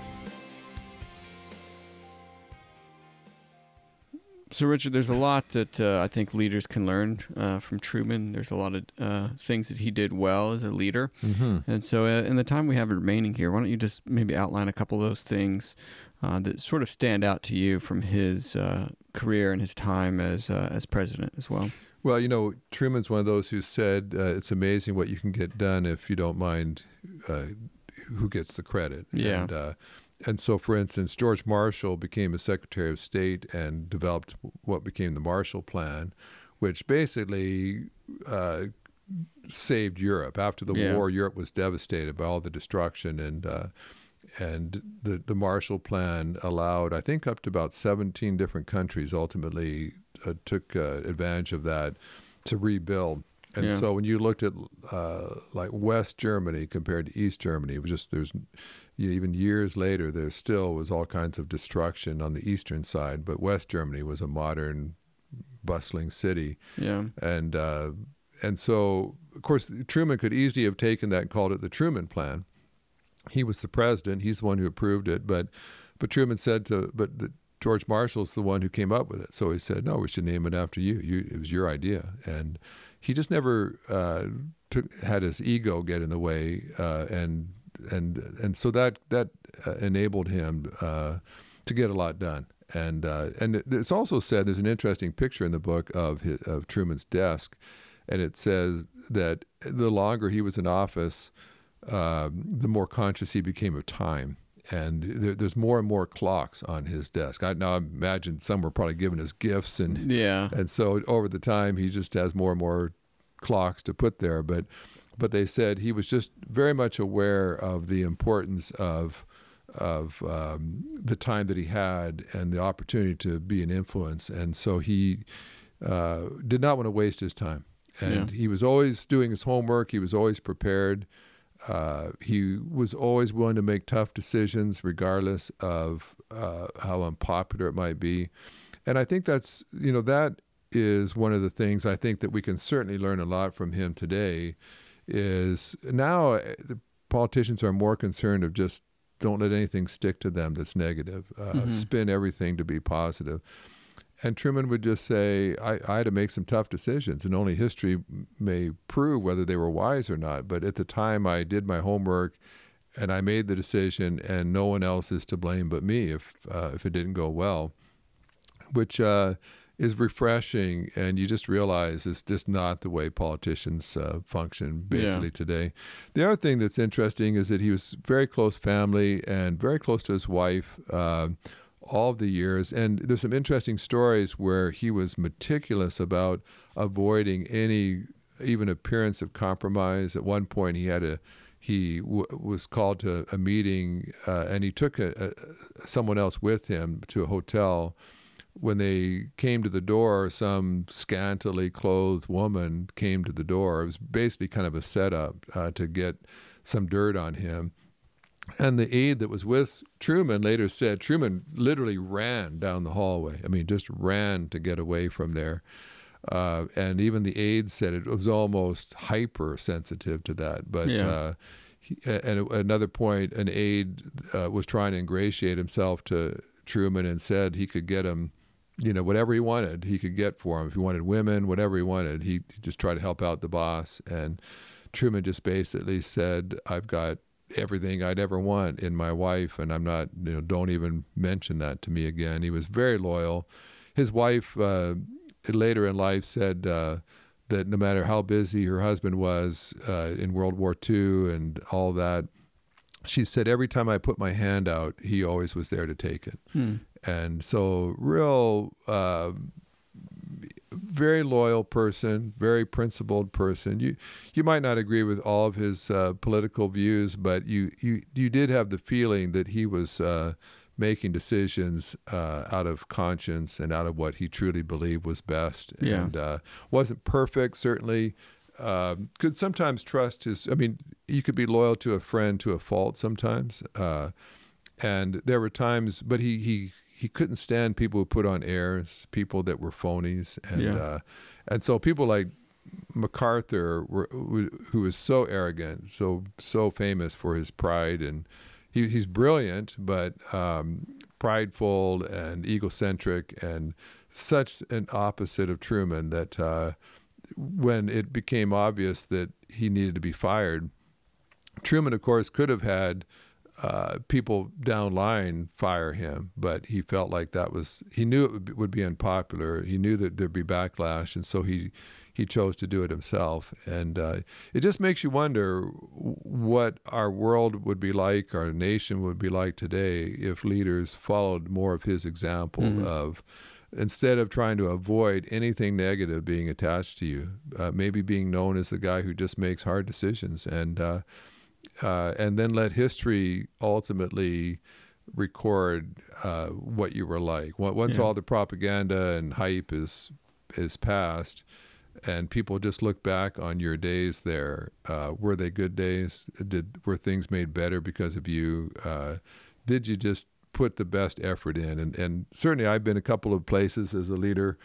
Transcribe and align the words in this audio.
So, 4.57 4.65
Richard, 4.65 4.91
there's 4.91 5.07
a 5.07 5.13
lot 5.13 5.49
that 5.49 5.79
uh, 5.79 6.01
I 6.01 6.07
think 6.07 6.33
leaders 6.33 6.65
can 6.65 6.87
learn 6.87 7.19
uh, 7.35 7.59
from 7.59 7.79
Truman. 7.79 8.31
There's 8.31 8.49
a 8.49 8.55
lot 8.55 8.73
of 8.73 8.85
uh, 8.99 9.27
things 9.37 9.67
that 9.67 9.77
he 9.77 9.91
did 9.91 10.13
well 10.13 10.51
as 10.51 10.63
a 10.63 10.71
leader. 10.71 11.11
Mhm. 11.21 11.63
And 11.67 11.83
so, 11.83 12.05
uh, 12.05 12.23
in 12.23 12.37
the 12.37 12.43
time 12.43 12.65
we 12.65 12.75
have 12.75 12.89
remaining 12.89 13.35
here, 13.35 13.51
why 13.51 13.59
don't 13.59 13.69
you 13.69 13.77
just 13.77 14.09
maybe 14.09 14.35
outline 14.35 14.67
a 14.67 14.73
couple 14.73 14.99
of 14.99 15.07
those 15.07 15.21
things 15.21 15.75
uh, 16.23 16.39
that 16.39 16.59
sort 16.59 16.81
of 16.81 16.89
stand 16.89 17.23
out 17.23 17.43
to 17.43 17.55
you 17.55 17.79
from 17.79 18.01
his 18.01 18.55
uh, 18.55 18.89
career 19.13 19.51
and 19.51 19.61
his 19.61 19.75
time 19.75 20.19
as 20.19 20.49
uh, 20.49 20.69
as 20.71 20.87
president 20.87 21.33
as 21.37 21.51
well? 21.51 21.69
Well, 22.01 22.19
you 22.19 22.27
know, 22.27 22.55
Truman's 22.71 23.11
one 23.11 23.19
of 23.19 23.27
those 23.27 23.51
who 23.51 23.61
said 23.61 24.15
uh, 24.17 24.23
it's 24.37 24.49
amazing 24.51 24.95
what 24.95 25.07
you 25.07 25.17
can 25.17 25.31
get 25.31 25.59
done 25.59 25.85
if 25.85 26.09
you 26.09 26.15
don't 26.15 26.35
mind 26.39 26.81
uh, 27.27 27.45
who 28.07 28.27
gets 28.27 28.53
the 28.53 28.63
credit. 28.63 29.05
Yeah. 29.13 29.41
And, 29.41 29.51
uh, 29.51 29.73
and 30.25 30.39
so, 30.39 30.57
for 30.57 30.75
instance, 30.75 31.15
George 31.15 31.45
Marshall 31.45 31.97
became 31.97 32.33
a 32.33 32.39
Secretary 32.39 32.89
of 32.89 32.99
State 32.99 33.45
and 33.53 33.89
developed 33.89 34.35
what 34.63 34.83
became 34.83 35.13
the 35.13 35.19
Marshall 35.19 35.61
Plan, 35.61 36.13
which 36.59 36.87
basically 36.87 37.89
uh, 38.27 38.65
saved 39.47 39.99
Europe. 39.99 40.37
After 40.37 40.65
the 40.65 40.73
Yeah. 40.73 40.95
war, 40.95 41.09
Europe 41.09 41.35
was 41.35 41.51
devastated 41.51 42.17
by 42.17 42.25
all 42.25 42.39
the 42.39 42.49
destruction, 42.49 43.19
and 43.19 43.45
uh, 43.45 43.67
and 44.39 44.81
the 45.03 45.21
the 45.25 45.35
Marshall 45.35 45.79
Plan 45.79 46.37
allowed, 46.41 46.93
I 46.93 47.01
think, 47.01 47.27
up 47.27 47.41
to 47.41 47.49
about 47.49 47.73
17 47.73 48.37
different 48.37 48.67
countries 48.67 49.13
ultimately 49.13 49.93
uh, 50.25 50.33
took 50.45 50.75
uh, 50.75 51.01
advantage 51.05 51.53
of 51.53 51.63
that 51.63 51.97
to 52.45 52.57
rebuild. 52.57 53.23
And 53.55 53.71
Yeah. 53.71 53.79
so 53.79 53.93
when 53.93 54.03
you 54.03 54.19
looked 54.19 54.43
at 54.43 54.53
uh, 54.91 55.35
like 55.53 55.69
West 55.71 56.17
Germany 56.17 56.67
compared 56.67 57.07
to 57.07 57.17
East 57.17 57.39
Germany, 57.39 57.75
it 57.75 57.81
was 57.81 57.91
just 57.91 58.11
there's 58.11 58.33
even 58.97 59.33
years 59.33 59.77
later, 59.77 60.11
there 60.11 60.29
still 60.31 60.73
was 60.73 60.89
all 60.89 61.05
kinds 61.05 61.37
of 61.37 61.47
destruction 61.47 62.21
on 62.21 62.33
the 62.33 62.49
eastern 62.49 62.83
side, 62.83 63.23
but 63.23 63.39
West 63.39 63.69
Germany 63.69 64.03
was 64.03 64.21
a 64.21 64.27
modern, 64.27 64.95
bustling 65.63 66.09
city. 66.09 66.57
Yeah. 66.77 67.05
And 67.21 67.55
uh, 67.55 67.91
and 68.41 68.57
so, 68.57 69.15
of 69.35 69.41
course, 69.41 69.71
Truman 69.87 70.17
could 70.17 70.33
easily 70.33 70.65
have 70.65 70.77
taken 70.77 71.09
that 71.09 71.21
and 71.23 71.29
called 71.29 71.51
it 71.51 71.61
the 71.61 71.69
Truman 71.69 72.07
Plan. 72.07 72.45
He 73.31 73.43
was 73.43 73.61
the 73.61 73.67
president; 73.67 74.21
he's 74.21 74.39
the 74.39 74.45
one 74.45 74.57
who 74.57 74.65
approved 74.65 75.07
it. 75.07 75.27
But 75.27 75.47
but 75.99 76.09
Truman 76.09 76.37
said 76.37 76.65
to 76.67 76.91
but 76.93 77.19
the, 77.19 77.31
George 77.59 77.87
Marshall's 77.87 78.35
the 78.35 78.41
one 78.41 78.61
who 78.61 78.69
came 78.69 78.91
up 78.91 79.09
with 79.09 79.21
it. 79.21 79.33
So 79.33 79.51
he 79.51 79.59
said, 79.59 79.85
"No, 79.85 79.97
we 79.97 80.07
should 80.07 80.25
name 80.25 80.45
it 80.45 80.53
after 80.53 80.79
you. 80.79 80.99
You 81.03 81.27
it 81.31 81.39
was 81.39 81.51
your 81.51 81.69
idea." 81.69 82.13
And 82.25 82.59
he 82.99 83.13
just 83.13 83.31
never 83.31 83.79
uh, 83.89 84.25
took 84.69 84.93
had 85.01 85.23
his 85.23 85.41
ego 85.41 85.81
get 85.81 86.01
in 86.01 86.09
the 86.09 86.19
way, 86.19 86.63
uh, 86.77 87.05
and 87.09 87.53
and 87.91 88.17
and 88.41 88.57
so 88.57 88.71
that 88.71 88.99
that 89.09 89.29
uh, 89.65 89.75
enabled 89.75 90.27
him 90.27 90.71
uh, 90.81 91.17
to 91.65 91.73
get 91.73 91.89
a 91.89 91.93
lot 91.93 92.19
done. 92.19 92.47
And 92.73 93.05
uh, 93.05 93.29
and 93.39 93.63
it's 93.71 93.91
also 93.91 94.19
said 94.19 94.45
there's 94.45 94.57
an 94.57 94.67
interesting 94.67 95.13
picture 95.13 95.45
in 95.45 95.53
the 95.53 95.59
book 95.59 95.89
of 95.95 96.21
his, 96.21 96.41
of 96.41 96.67
Truman's 96.67 97.05
desk, 97.05 97.55
and 98.09 98.21
it 98.21 98.37
says 98.37 98.83
that 99.09 99.45
the 99.61 99.89
longer 99.89 100.29
he 100.29 100.41
was 100.41 100.57
in 100.57 100.67
office, 100.67 101.31
um, 101.87 102.43
the 102.45 102.67
more 102.67 102.87
conscious 102.87 103.31
he 103.31 103.41
became 103.41 103.73
of 103.75 103.85
time 103.85 104.37
and 104.71 105.03
there, 105.03 105.35
there's 105.35 105.55
more 105.55 105.79
and 105.79 105.87
more 105.87 106.05
clocks 106.05 106.63
on 106.63 106.85
his 106.85 107.09
desk. 107.09 107.43
I 107.43 107.53
now 107.53 107.75
I 107.75 107.77
imagine 107.77 108.39
some 108.39 108.61
were 108.61 108.71
probably 108.71 108.95
given 108.95 109.19
as 109.19 109.31
gifts, 109.31 109.79
and 109.79 110.11
yeah, 110.11 110.49
and 110.51 110.69
so 110.69 111.01
over 111.07 111.27
the 111.27 111.39
time 111.39 111.77
he 111.77 111.89
just 111.89 112.13
has 112.13 112.35
more 112.35 112.51
and 112.51 112.59
more 112.59 112.93
clocks 113.37 113.83
to 113.83 113.93
put 113.93 114.19
there. 114.19 114.43
But 114.43 114.65
but 115.17 115.31
they 115.31 115.45
said 115.45 115.79
he 115.79 115.91
was 115.91 116.07
just 116.07 116.31
very 116.47 116.73
much 116.73 116.99
aware 116.99 117.53
of 117.53 117.87
the 117.87 118.01
importance 118.01 118.71
of 118.71 119.25
of 119.75 120.23
um, 120.27 120.83
the 120.95 121.15
time 121.15 121.47
that 121.47 121.57
he 121.57 121.65
had 121.65 122.25
and 122.33 122.51
the 122.51 122.59
opportunity 122.59 123.15
to 123.15 123.39
be 123.39 123.61
an 123.61 123.69
influence, 123.69 124.29
and 124.29 124.55
so 124.55 124.79
he 124.79 125.19
uh, 125.85 126.21
did 126.47 126.61
not 126.61 126.77
want 126.77 126.87
to 126.87 126.91
waste 126.91 127.19
his 127.19 127.33
time. 127.33 127.65
And 127.99 128.31
yeah. 128.31 128.37
he 128.37 128.47
was 128.47 128.63
always 128.63 129.05
doing 129.05 129.31
his 129.31 129.43
homework. 129.43 129.91
He 129.91 129.99
was 129.99 130.13
always 130.13 130.39
prepared. 130.39 131.07
Uh, 131.67 132.09
he 132.21 132.57
was 132.57 132.93
always 132.93 133.33
willing 133.33 133.55
to 133.55 133.61
make 133.61 133.85
tough 133.85 134.13
decisions, 134.13 134.83
regardless 134.83 135.51
of 135.59 136.15
uh, 136.31 136.67
how 136.79 137.01
unpopular 137.03 137.67
it 137.67 137.73
might 137.73 137.99
be. 137.99 138.29
And 138.85 138.97
I 138.97 139.03
think 139.03 139.25
that's, 139.25 139.63
you 139.73 139.91
know, 139.91 140.01
that 140.01 140.41
is 140.71 141.15
one 141.15 141.33
of 141.33 141.41
the 141.41 141.49
things 141.49 141.85
I 141.85 141.95
think 141.95 142.19
that 142.19 142.31
we 142.31 142.41
can 142.41 142.57
certainly 142.57 142.97
learn 142.97 143.19
a 143.19 143.25
lot 143.25 143.55
from 143.55 143.73
him 143.73 143.93
today. 143.93 144.55
Is 145.07 145.75
now 145.83 146.33
uh, 146.33 146.55
the 146.59 146.79
politicians 147.09 147.63
are 147.63 147.71
more 147.71 147.95
concerned 147.95 148.43
of 148.43 148.53
just 148.53 148.83
don't 149.19 149.39
let 149.39 149.51
anything 149.51 149.87
stick 149.87 150.19
to 150.19 150.29
them 150.29 150.53
that's 150.53 150.75
negative, 150.75 151.31
uh, 151.39 151.53
mm-hmm. 151.53 151.71
spin 151.71 152.09
everything 152.09 152.57
to 152.57 152.63
be 152.63 152.79
positive. 152.79 153.41
And 154.23 154.35
Truman 154.35 154.67
would 154.69 154.81
just 154.81 155.05
say, 155.05 155.55
I, 155.61 155.79
I, 155.87 155.97
had 155.97 156.05
to 156.05 156.11
make 156.11 156.31
some 156.31 156.43
tough 156.43 156.69
decisions, 156.69 157.23
and 157.23 157.35
only 157.35 157.53
history 157.53 157.99
may 158.39 158.71
prove 158.87 159.21
whether 159.21 159.45
they 159.45 159.55
were 159.55 159.69
wise 159.69 160.09
or 160.09 160.17
not. 160.17 160.47
But 160.47 160.63
at 160.63 160.75
the 160.75 160.83
time, 160.83 161.27
I 161.27 161.43
did 161.43 161.67
my 161.67 161.79
homework 161.79 162.35
and 162.95 163.13
I 163.13 163.21
made 163.21 163.47
the 163.47 163.55
decision, 163.55 164.19
and 164.19 164.51
no 164.51 164.65
one 164.65 164.81
else 164.81 165.11
is 165.11 165.23
to 165.27 165.37
blame 165.37 165.69
but 165.69 165.83
me 165.83 166.11
if, 166.11 166.33
uh, 166.49 166.71
if 166.73 166.83
it 166.83 166.93
didn't 166.93 167.13
go 167.13 167.29
well, 167.29 167.73
which 168.73 168.99
uh, 168.99 169.35
is 169.77 169.97
refreshing. 169.99 170.91
And 170.95 171.19
you 171.19 171.27
just 171.27 171.47
realize 171.47 172.05
it's 172.05 172.23
just 172.23 172.47
not 172.47 172.81
the 172.81 172.89
way 172.89 173.09
politicians 173.09 173.95
uh, 173.95 174.19
function 174.25 174.85
basically 174.87 175.27
yeah. 175.27 175.31
today. 175.31 175.73
The 176.13 176.25
other 176.25 176.35
thing 176.35 176.59
that's 176.59 176.79
interesting 176.79 177.35
is 177.35 177.49
that 177.49 177.61
he 177.61 177.71
was 177.71 177.95
very 178.05 178.27
close 178.27 178.57
family 178.57 179.25
and 179.27 179.59
very 179.59 179.79
close 179.79 180.03
to 180.03 180.13
his 180.13 180.27
wife 180.27 180.79
uh, 180.91 181.29
all 181.81 182.13
the 182.13 182.27
years. 182.27 182.73
And 182.73 182.99
there's 182.99 183.21
some 183.21 183.33
interesting 183.33 183.77
stories 183.77 184.33
where 184.33 184.71
he 184.71 184.91
was 184.91 185.17
meticulous 185.17 185.99
about 185.99 186.41
avoiding 186.75 187.47
any 187.47 188.03
even 188.43 188.69
appearance 188.69 189.21
of 189.21 189.33
compromise. 189.33 190.15
At 190.15 190.23
one 190.23 190.45
point, 190.45 190.77
he 190.77 190.87
had 190.87 191.03
a 191.03 191.19
he 191.59 191.99
w- 191.99 192.27
was 192.31 192.65
called 192.65 192.99
to 192.99 193.25
a 193.31 193.37
meeting, 193.37 194.13
uh, 194.27 194.45
and 194.47 194.63
he 194.63 194.71
took 194.71 194.99
a, 194.99 195.11
a, 195.17 195.87
someone 195.87 196.17
else 196.17 196.41
with 196.41 196.67
him 196.67 197.01
to 197.07 197.23
a 197.23 197.27
hotel. 197.27 197.95
When 198.59 198.77
they 198.77 199.27
came 199.37 199.63
to 199.63 199.69
the 199.69 199.81
door, 199.81 200.29
some 200.29 200.85
scantily 200.89 201.69
clothed 201.69 202.27
woman 202.27 202.89
came 202.95 203.23
to 203.23 203.31
the 203.31 203.43
door. 203.43 203.81
It 203.81 203.85
was 203.85 203.97
basically 203.97 204.47
kind 204.47 204.67
of 204.67 204.75
a 204.75 204.81
setup 204.81 205.45
uh, 205.53 205.71
to 205.71 205.87
get 205.87 206.17
some 206.63 206.87
dirt 206.87 207.15
on 207.15 207.35
him. 207.35 207.71
And 208.57 208.79
the 208.79 208.93
aide 208.95 209.19
that 209.19 209.29
was 209.29 209.45
with 209.45 209.83
Truman 209.99 210.41
later 210.41 210.69
said 210.69 210.99
Truman 210.99 211.43
literally 211.53 211.97
ran 211.97 212.59
down 212.59 212.83
the 212.83 212.91
hallway. 212.91 213.41
I 213.43 213.47
mean, 213.47 213.67
just 213.67 213.89
ran 213.89 214.49
to 214.49 214.59
get 214.59 214.79
away 214.79 215.09
from 215.09 215.33
there. 215.33 215.63
Uh, 216.31 216.65
and 216.75 216.99
even 216.99 217.23
the 217.23 217.37
aide 217.37 217.71
said 217.71 217.93
it 217.93 218.05
was 218.05 218.27
almost 218.27 218.93
hypersensitive 218.93 220.23
to 220.23 220.33
that. 220.33 220.71
But 220.71 220.87
yeah. 220.87 221.07
uh, 221.07 221.33
he, 221.79 221.97
and 222.05 222.49
another 222.51 222.87
point, 222.87 223.33
an 223.33 223.49
aide 223.49 224.03
uh, 224.33 224.49
was 224.49 224.65
trying 224.65 224.93
to 224.93 224.97
ingratiate 224.97 225.57
himself 225.57 226.03
to 226.05 226.41
Truman 226.65 227.05
and 227.05 227.21
said 227.21 227.55
he 227.55 227.67
could 227.67 227.85
get 227.85 228.05
him, 228.05 228.31
you 228.77 228.93
know, 228.93 229.03
whatever 229.03 229.33
he 229.33 229.39
wanted, 229.39 229.85
he 229.85 229.97
could 229.97 230.15
get 230.15 230.39
for 230.39 230.61
him. 230.61 230.67
If 230.67 230.73
he 230.73 230.79
wanted 230.79 231.01
women, 231.01 231.47
whatever 231.47 231.77
he 231.77 231.83
wanted, 231.83 232.23
he 232.23 232.41
just 232.61 232.79
tried 232.79 232.95
to 232.95 233.01
help 233.01 233.21
out 233.21 233.41
the 233.41 233.47
boss. 233.47 234.01
And 234.05 234.41
Truman 234.93 235.23
just 235.23 235.43
basically 235.43 236.01
said, 236.01 236.59
"I've 236.67 236.87
got 236.87 237.17
everything 237.55 238.03
I'd 238.03 238.19
ever 238.19 238.39
want 238.39 238.79
in 238.79 238.95
my 238.95 239.11
wife, 239.11 239.59
and 239.59 239.73
I'm 239.73 239.83
not, 239.83 240.09
you 240.23 240.33
know, 240.33 240.41
don't 240.41 240.69
even 240.69 241.05
mention 241.15 241.59
that 241.59 241.81
to 241.83 241.91
me 241.91 242.05
again. 242.05 242.43
He 242.43 242.49
was 242.49 242.65
very 242.65 242.97
loyal. 242.97 243.47
His 243.93 244.11
wife 244.11 244.57
uh, 244.59 244.95
later 245.47 245.87
in 245.87 245.95
life 245.95 246.25
said 246.25 246.67
uh, 246.67 246.97
that 247.49 247.67
no 247.67 247.77
matter 247.77 248.05
how 248.05 248.21
busy 248.21 248.65
her 248.65 248.81
husband 248.81 249.15
was 249.15 249.73
uh, 249.87 250.13
in 250.17 250.33
World 250.33 250.55
War 250.55 250.75
II 250.87 251.33
and 251.33 251.59
all 251.71 251.93
that, 251.93 252.25
she 253.05 253.23
said 253.23 253.47
every 253.47 253.67
time 253.67 253.87
I 253.87 253.97
put 253.97 254.19
my 254.19 254.31
hand 254.31 254.67
out, 254.67 254.95
he 255.01 255.23
always 255.23 255.55
was 255.55 255.69
there 255.69 255.85
to 255.85 255.95
take 255.95 256.27
it. 256.27 256.39
Hmm. 256.51 256.75
And 257.05 257.43
so, 257.43 257.95
real 257.97 258.73
uh, 258.87 259.31
very 260.71 261.23
loyal 261.23 261.63
person, 261.63 262.33
very 262.37 262.65
principled 262.65 263.31
person. 263.33 263.79
You 263.79 263.95
you 264.33 264.43
might 264.43 264.61
not 264.61 264.77
agree 264.77 265.03
with 265.03 265.19
all 265.19 265.47
of 265.47 265.55
his 265.55 265.89
uh, 265.89 266.13
political 266.19 266.69
views, 266.69 267.15
but 267.15 267.45
you 267.45 267.71
you 267.79 268.01
you 268.13 268.29
did 268.29 268.49
have 268.49 268.69
the 268.69 268.77
feeling 268.77 269.31
that 269.31 269.49
he 269.49 269.65
was 269.65 269.99
uh, 270.01 270.33
making 270.77 271.11
decisions 271.11 271.95
uh, 272.11 272.43
out 272.51 272.67
of 272.67 272.87
conscience 272.87 273.59
and 273.59 273.73
out 273.73 273.87
of 273.87 273.97
what 273.97 274.15
he 274.15 274.27
truly 274.27 274.61
believed 274.61 275.05
was 275.05 275.21
best. 275.21 275.73
Yeah. 275.81 276.03
And 276.03 276.17
uh, 276.17 276.37
wasn't 276.69 277.03
perfect, 277.03 277.57
certainly. 277.57 278.15
Um, 278.59 279.09
could 279.19 279.37
sometimes 279.37 279.83
trust 279.83 280.23
his. 280.23 280.47
I 280.51 280.55
mean, 280.55 280.79
you 281.07 281.21
could 281.21 281.35
be 281.35 281.45
loyal 281.45 281.75
to 281.77 281.93
a 281.93 281.99
friend 281.99 282.39
to 282.41 282.53
a 282.53 282.59
fault 282.59 282.97
sometimes. 282.97 283.63
Uh, 283.75 284.11
and 284.79 285.21
there 285.25 285.39
were 285.39 285.49
times, 285.49 286.01
but 286.01 286.19
he 286.19 286.39
he 286.39 286.71
he 286.97 287.07
couldn't 287.07 287.35
stand 287.35 287.77
people 287.77 287.99
who 287.99 288.05
put 288.05 288.25
on 288.25 288.43
airs, 288.43 289.05
people 289.11 289.43
that 289.43 289.59
were 289.59 289.69
phonies, 289.69 290.39
and 290.49 290.63
yeah. 290.63 290.75
uh, 290.75 290.99
and 291.47 291.63
so 291.63 291.77
people 291.77 292.07
like 292.07 292.29
MacArthur, 292.95 293.85
were, 293.87 294.09
who 294.11 294.81
was 294.81 294.95
so 294.95 295.25
arrogant, 295.25 295.89
so 295.89 296.23
so 296.39 296.71
famous 296.71 297.13
for 297.13 297.35
his 297.35 297.51
pride, 297.51 298.01
and 298.01 298.27
he, 298.71 298.87
he's 298.87 299.05
brilliant, 299.05 299.75
but 299.77 300.15
um, 300.33 300.87
prideful 301.19 302.03
and 302.03 302.47
egocentric, 302.47 303.37
and 303.43 303.75
such 304.09 304.63
an 304.71 304.87
opposite 304.91 305.51
of 305.51 305.59
Truman 305.59 306.09
that 306.09 306.39
uh, 306.39 306.71
when 307.35 307.89
it 307.89 308.11
became 308.11 308.51
obvious 308.51 309.05
that 309.05 309.29
he 309.49 309.69
needed 309.69 309.93
to 309.93 310.01
be 310.01 310.11
fired, 310.11 310.71
Truman, 311.61 311.93
of 311.93 312.01
course, 312.01 312.29
could 312.29 312.49
have 312.49 312.63
had 312.63 313.05
uh, 313.61 313.97
people 314.07 314.51
down 314.61 314.93
line 314.93 315.49
fire 315.53 315.93
him, 315.93 316.31
but 316.37 316.67
he 316.67 316.81
felt 316.81 317.09
like 317.09 317.31
that 317.31 317.51
was 317.51 317.83
he 317.91 318.05
knew 318.05 318.25
it 318.25 318.31
would 318.31 318.45
be, 318.45 318.53
would 318.53 318.71
be 318.71 318.83
unpopular. 318.83 319.63
He 319.63 319.77
knew 319.77 319.97
that 319.97 320.17
there'd 320.17 320.33
be 320.33 320.43
backlash, 320.43 321.15
and 321.15 321.25
so 321.25 321.41
he 321.41 321.71
he 322.13 322.25
chose 322.25 322.55
to 322.55 322.65
do 322.65 322.81
it 322.81 322.89
himself. 322.89 323.53
And 323.67 323.99
uh, 323.99 324.17
it 324.51 324.61
just 324.61 324.79
makes 324.79 325.03
you 325.03 325.11
wonder 325.11 325.61
what 325.61 326.79
our 326.87 327.11
world 327.11 327.63
would 327.63 327.79
be 327.79 327.91
like, 327.91 328.33
our 328.33 328.51
nation 328.51 329.03
would 329.03 329.19
be 329.19 329.29
like 329.29 329.55
today 329.55 330.05
if 330.05 330.43
leaders 330.43 330.95
followed 330.95 331.47
more 331.47 331.75
of 331.75 331.83
his 331.83 332.05
example 332.05 332.63
mm-hmm. 332.63 332.87
of 332.87 333.21
instead 333.75 334.17
of 334.17 334.29
trying 334.29 334.57
to 334.57 334.67
avoid 334.67 335.27
anything 335.29 335.75
negative 335.75 336.25
being 336.25 336.49
attached 336.49 336.97
to 336.97 337.05
you, 337.05 337.33
uh, 337.57 337.69
maybe 337.71 338.01
being 338.01 338.31
known 338.31 338.57
as 338.57 338.71
the 338.71 338.79
guy 338.79 339.03
who 339.03 339.13
just 339.13 339.37
makes 339.37 339.63
hard 339.63 339.85
decisions 339.85 340.47
and 340.47 340.79
uh, 341.81 342.13
and 342.17 342.37
then 342.37 342.51
let 342.53 342.73
history 342.73 343.47
ultimately 343.61 344.59
record 345.15 345.97
uh, 346.23 346.47
what 346.47 346.95
you 346.95 347.05
were 347.05 347.19
like. 347.19 347.57
Once 347.57 347.97
yeah. 347.97 348.03
all 348.03 348.13
the 348.13 348.21
propaganda 348.21 349.13
and 349.13 349.33
hype 349.33 349.71
is 349.71 350.11
is 350.55 350.77
past, 350.77 351.43
and 352.05 352.29
people 352.29 352.59
just 352.59 352.81
look 352.81 353.03
back 353.03 353.39
on 353.39 353.59
your 353.59 353.77
days 353.77 354.21
there. 354.21 354.71
Uh, 354.87 355.13
were 355.17 355.35
they 355.35 355.49
good 355.49 355.75
days? 355.75 356.29
Did 356.45 356.79
were 356.85 356.97
things 356.97 357.29
made 357.31 357.53
better 357.53 357.81
because 357.81 358.15
of 358.15 358.27
you? 358.27 358.71
Uh, 358.83 359.15
did 359.65 359.87
you 359.87 359.97
just 359.97 360.27
put 360.53 360.77
the 360.77 360.85
best 360.85 361.19
effort 361.23 361.57
in? 361.57 361.79
And 361.79 361.97
and 361.97 362.25
certainly, 362.33 362.67
I've 362.67 362.83
been 362.83 362.97
a 362.97 363.01
couple 363.01 363.33
of 363.33 363.45
places 363.45 363.93
as 363.93 364.09
a 364.09 364.15
leader, 364.15 364.57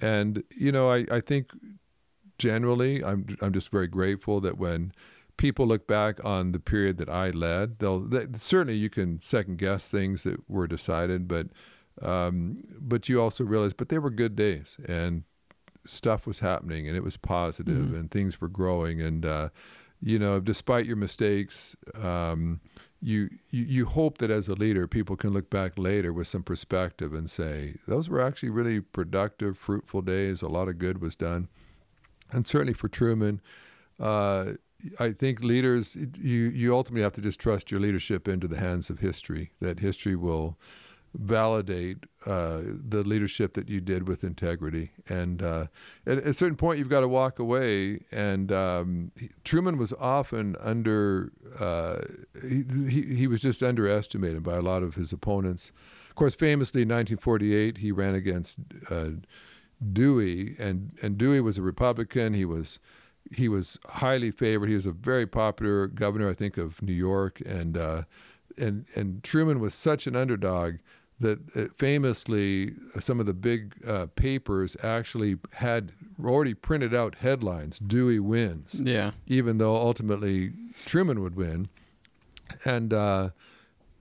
and 0.00 0.42
you 0.56 0.72
know, 0.72 0.90
I, 0.90 1.06
I 1.10 1.20
think 1.20 1.50
generally, 2.38 3.04
I'm 3.04 3.36
I'm 3.40 3.52
just 3.52 3.70
very 3.70 3.88
grateful 3.88 4.40
that 4.40 4.58
when 4.58 4.92
people 5.36 5.66
look 5.66 5.86
back 5.86 6.22
on 6.24 6.52
the 6.52 6.58
period 6.60 6.98
that 6.98 7.08
I 7.08 7.30
led, 7.30 7.78
they'll 7.78 8.00
they, 8.00 8.26
certainly 8.34 8.76
you 8.76 8.90
can 8.90 9.20
second 9.20 9.58
guess 9.58 9.88
things 9.88 10.22
that 10.24 10.48
were 10.48 10.66
decided, 10.66 11.26
but 11.28 11.48
um, 12.00 12.64
but 12.80 13.08
you 13.08 13.20
also 13.20 13.44
realize, 13.44 13.72
but 13.72 13.88
they 13.88 13.98
were 13.98 14.10
good 14.10 14.34
days, 14.36 14.78
and 14.86 15.24
stuff 15.84 16.26
was 16.26 16.38
happening, 16.40 16.86
and 16.88 16.96
it 16.96 17.02
was 17.02 17.16
positive, 17.16 17.86
Mhm. 17.88 17.94
and 17.98 18.10
things 18.10 18.40
were 18.40 18.48
growing, 18.48 19.00
and 19.00 19.26
uh, 19.26 19.48
you 20.00 20.18
know, 20.18 20.40
despite 20.40 20.86
your 20.86 20.96
mistakes. 20.96 21.76
Um, 21.94 22.60
you, 23.04 23.30
you 23.50 23.64
you 23.64 23.86
hope 23.86 24.18
that 24.18 24.30
as 24.30 24.46
a 24.46 24.54
leader, 24.54 24.86
people 24.86 25.16
can 25.16 25.30
look 25.30 25.50
back 25.50 25.76
later 25.76 26.12
with 26.12 26.28
some 26.28 26.44
perspective 26.44 27.12
and 27.12 27.28
say 27.28 27.74
those 27.88 28.08
were 28.08 28.20
actually 28.20 28.50
really 28.50 28.80
productive, 28.80 29.58
fruitful 29.58 30.02
days. 30.02 30.40
A 30.40 30.46
lot 30.46 30.68
of 30.68 30.78
good 30.78 31.00
was 31.00 31.16
done, 31.16 31.48
and 32.30 32.46
certainly 32.46 32.74
for 32.74 32.86
Truman, 32.88 33.40
uh, 33.98 34.52
I 34.98 35.12
think 35.12 35.42
leaders 35.42 35.96
you 36.20 36.50
you 36.50 36.74
ultimately 36.74 37.02
have 37.02 37.14
to 37.14 37.20
just 37.20 37.40
trust 37.40 37.70
your 37.70 37.80
leadership 37.80 38.28
into 38.28 38.48
the 38.48 38.58
hands 38.58 38.90
of 38.90 38.98
history. 38.98 39.52
That 39.60 39.80
history 39.80 40.16
will 40.16 40.58
validate 41.14 41.98
uh, 42.24 42.62
the 42.64 43.02
leadership 43.02 43.54
that 43.54 43.68
you 43.68 43.80
did 43.80 44.08
with 44.08 44.24
integrity. 44.24 44.92
And 45.08 45.42
uh, 45.42 45.66
at, 46.06 46.18
a 46.18 46.34
certain 46.34 46.56
point, 46.56 46.78
you've 46.78 46.88
got 46.88 47.00
to 47.00 47.08
walk 47.08 47.38
away. 47.38 48.00
And 48.10 48.50
um, 48.50 49.12
Truman 49.44 49.76
was 49.76 49.92
often 49.94 50.56
under, 50.60 51.32
uh, 51.58 52.00
he, 52.42 52.64
he, 52.88 53.14
he 53.14 53.26
was 53.26 53.42
just 53.42 53.62
underestimated 53.62 54.42
by 54.42 54.56
a 54.56 54.62
lot 54.62 54.82
of 54.82 54.94
his 54.94 55.12
opponents. 55.12 55.70
Of 56.08 56.16
course, 56.16 56.34
famously 56.34 56.82
in 56.82 56.88
1948, 56.88 57.78
he 57.78 57.92
ran 57.92 58.14
against 58.14 58.58
uh, 58.90 59.10
Dewey, 59.92 60.56
and, 60.58 60.92
and 61.02 61.18
Dewey 61.18 61.40
was 61.40 61.58
a 61.58 61.62
Republican. 61.62 62.34
He 62.34 62.44
was 62.44 62.78
he 63.36 63.48
was 63.48 63.78
highly 63.88 64.30
favored. 64.30 64.68
He 64.68 64.74
was 64.74 64.86
a 64.86 64.92
very 64.92 65.26
popular 65.26 65.86
governor, 65.86 66.28
I 66.30 66.34
think, 66.34 66.56
of 66.58 66.80
New 66.82 66.92
York, 66.92 67.40
and 67.46 67.76
uh, 67.76 68.02
and 68.58 68.86
and 68.94 69.22
Truman 69.24 69.60
was 69.60 69.74
such 69.74 70.06
an 70.06 70.14
underdog 70.16 70.74
that 71.20 71.38
uh, 71.56 71.66
famously 71.76 72.72
some 72.98 73.20
of 73.20 73.26
the 73.26 73.34
big 73.34 73.74
uh, 73.86 74.06
papers 74.16 74.76
actually 74.82 75.36
had 75.54 75.92
already 76.22 76.54
printed 76.54 76.94
out 76.94 77.16
headlines: 77.16 77.78
"Dewey 77.78 78.18
wins," 78.18 78.80
Yeah. 78.84 79.12
even 79.26 79.58
though 79.58 79.76
ultimately 79.76 80.52
Truman 80.84 81.22
would 81.22 81.36
win. 81.36 81.68
And 82.64 82.92
uh, 82.92 83.30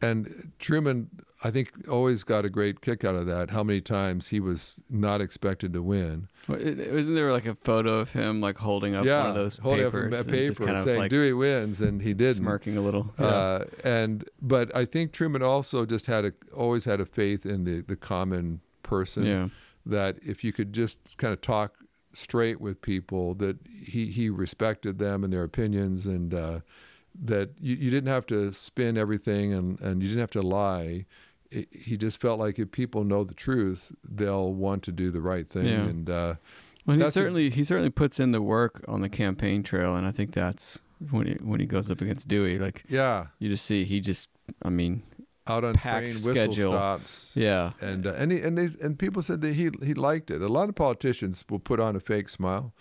and 0.01 0.51
Truman, 0.59 1.09
I 1.43 1.49
think, 1.49 1.71
always 1.89 2.23
got 2.23 2.45
a 2.45 2.49
great 2.49 2.81
kick 2.81 3.03
out 3.03 3.15
of 3.15 3.25
that. 3.25 3.49
How 3.49 3.63
many 3.63 3.81
times 3.81 4.27
he 4.27 4.39
was 4.39 4.79
not 4.89 5.21
expected 5.21 5.73
to 5.73 5.81
win. 5.81 6.27
Well, 6.47 6.59
it, 6.59 6.79
it- 6.79 6.93
wasn't 6.93 7.15
there 7.15 7.31
like 7.31 7.47
a 7.47 7.55
photo 7.55 7.99
of 7.99 8.11
him 8.11 8.41
like 8.41 8.57
holding 8.57 8.93
up 8.95 9.05
yeah, 9.05 9.21
one 9.21 9.29
of 9.31 9.35
those 9.35 9.57
holding 9.57 9.85
up 9.85 9.91
papers 9.91 10.27
a 10.27 10.29
paper 10.29 10.65
kind 10.65 10.77
of 10.77 10.83
saying 10.83 10.99
like 10.99 11.09
Dewey 11.09 11.33
wins, 11.33 11.81
and 11.81 12.01
he 12.01 12.13
didn't. 12.13 12.35
smirking 12.35 12.77
a 12.77 12.81
little? 12.81 13.13
Yeah. 13.19 13.25
Uh, 13.25 13.65
and 13.83 14.29
but 14.41 14.75
I 14.75 14.85
think 14.85 15.13
Truman 15.13 15.41
also 15.41 15.85
just 15.85 16.05
had 16.05 16.25
a 16.25 16.33
always 16.55 16.85
had 16.85 16.99
a 17.01 17.05
faith 17.05 17.45
in 17.45 17.63
the 17.63 17.81
the 17.81 17.95
common 17.95 18.61
person 18.83 19.25
yeah. 19.25 19.47
that 19.85 20.17
if 20.21 20.43
you 20.43 20.53
could 20.53 20.73
just 20.73 21.17
kind 21.17 21.33
of 21.33 21.41
talk 21.41 21.73
straight 22.13 22.59
with 22.59 22.81
people 22.81 23.33
that 23.35 23.57
he 23.83 24.07
he 24.07 24.29
respected 24.29 24.99
them 24.99 25.23
and 25.23 25.31
their 25.33 25.43
opinions 25.43 26.05
and 26.05 26.33
uh, 26.33 26.59
that 27.19 27.51
you, 27.59 27.75
you 27.75 27.89
didn't 27.89 28.09
have 28.09 28.25
to 28.27 28.53
spin 28.53 28.97
everything 28.97 29.53
and 29.53 29.79
and 29.79 30.01
you 30.01 30.09
didn't 30.09 30.21
have 30.21 30.31
to 30.31 30.41
lie. 30.41 31.05
He 31.71 31.97
just 31.97 32.21
felt 32.21 32.39
like 32.39 32.57
if 32.59 32.71
people 32.71 33.03
know 33.03 33.23
the 33.23 33.33
truth, 33.33 33.91
they'll 34.09 34.53
want 34.53 34.83
to 34.83 34.91
do 34.91 35.11
the 35.11 35.21
right 35.21 35.49
thing. 35.49 35.65
Yeah. 35.65 35.81
And 35.83 36.09
uh, 36.09 36.35
Well, 36.85 36.95
he 36.97 37.03
That's 37.03 37.09
a- 37.15 37.19
certainly 37.19 37.49
he 37.49 37.63
certainly 37.63 37.89
puts 37.89 38.19
in 38.19 38.31
the 38.31 38.41
work 38.41 38.83
on 38.87 39.01
the 39.01 39.09
campaign 39.09 39.61
trail, 39.63 39.95
and 39.95 40.07
I 40.07 40.11
think 40.11 40.31
that's 40.33 40.79
when 41.09 41.27
he 41.27 41.33
when 41.41 41.59
he 41.59 41.65
goes 41.65 41.91
up 41.91 41.99
against 42.01 42.27
Dewey. 42.27 42.57
Like 42.57 42.83
yeah, 42.87 43.27
you 43.39 43.49
just 43.49 43.65
see, 43.65 43.83
he 43.83 43.99
just, 43.99 44.29
I 44.63 44.69
mean, 44.69 45.03
out 45.47 45.63
on 45.63 45.73
Packed 45.73 46.11
train 46.11 46.13
whistle 46.13 46.33
schedule. 46.53 46.71
stops. 46.73 47.31
yeah, 47.35 47.73
and 47.81 48.07
uh, 48.07 48.13
and 48.17 48.31
he, 48.31 48.39
and 48.39 48.57
they, 48.57 48.69
and 48.83 48.97
people 48.97 49.21
said 49.21 49.41
that 49.41 49.53
he 49.55 49.69
he 49.83 49.93
liked 49.93 50.31
it. 50.31 50.41
A 50.41 50.47
lot 50.47 50.69
of 50.69 50.75
politicians 50.75 51.43
will 51.49 51.59
put 51.59 51.79
on 51.79 51.95
a 51.95 51.99
fake 51.99 52.29
smile 52.29 52.73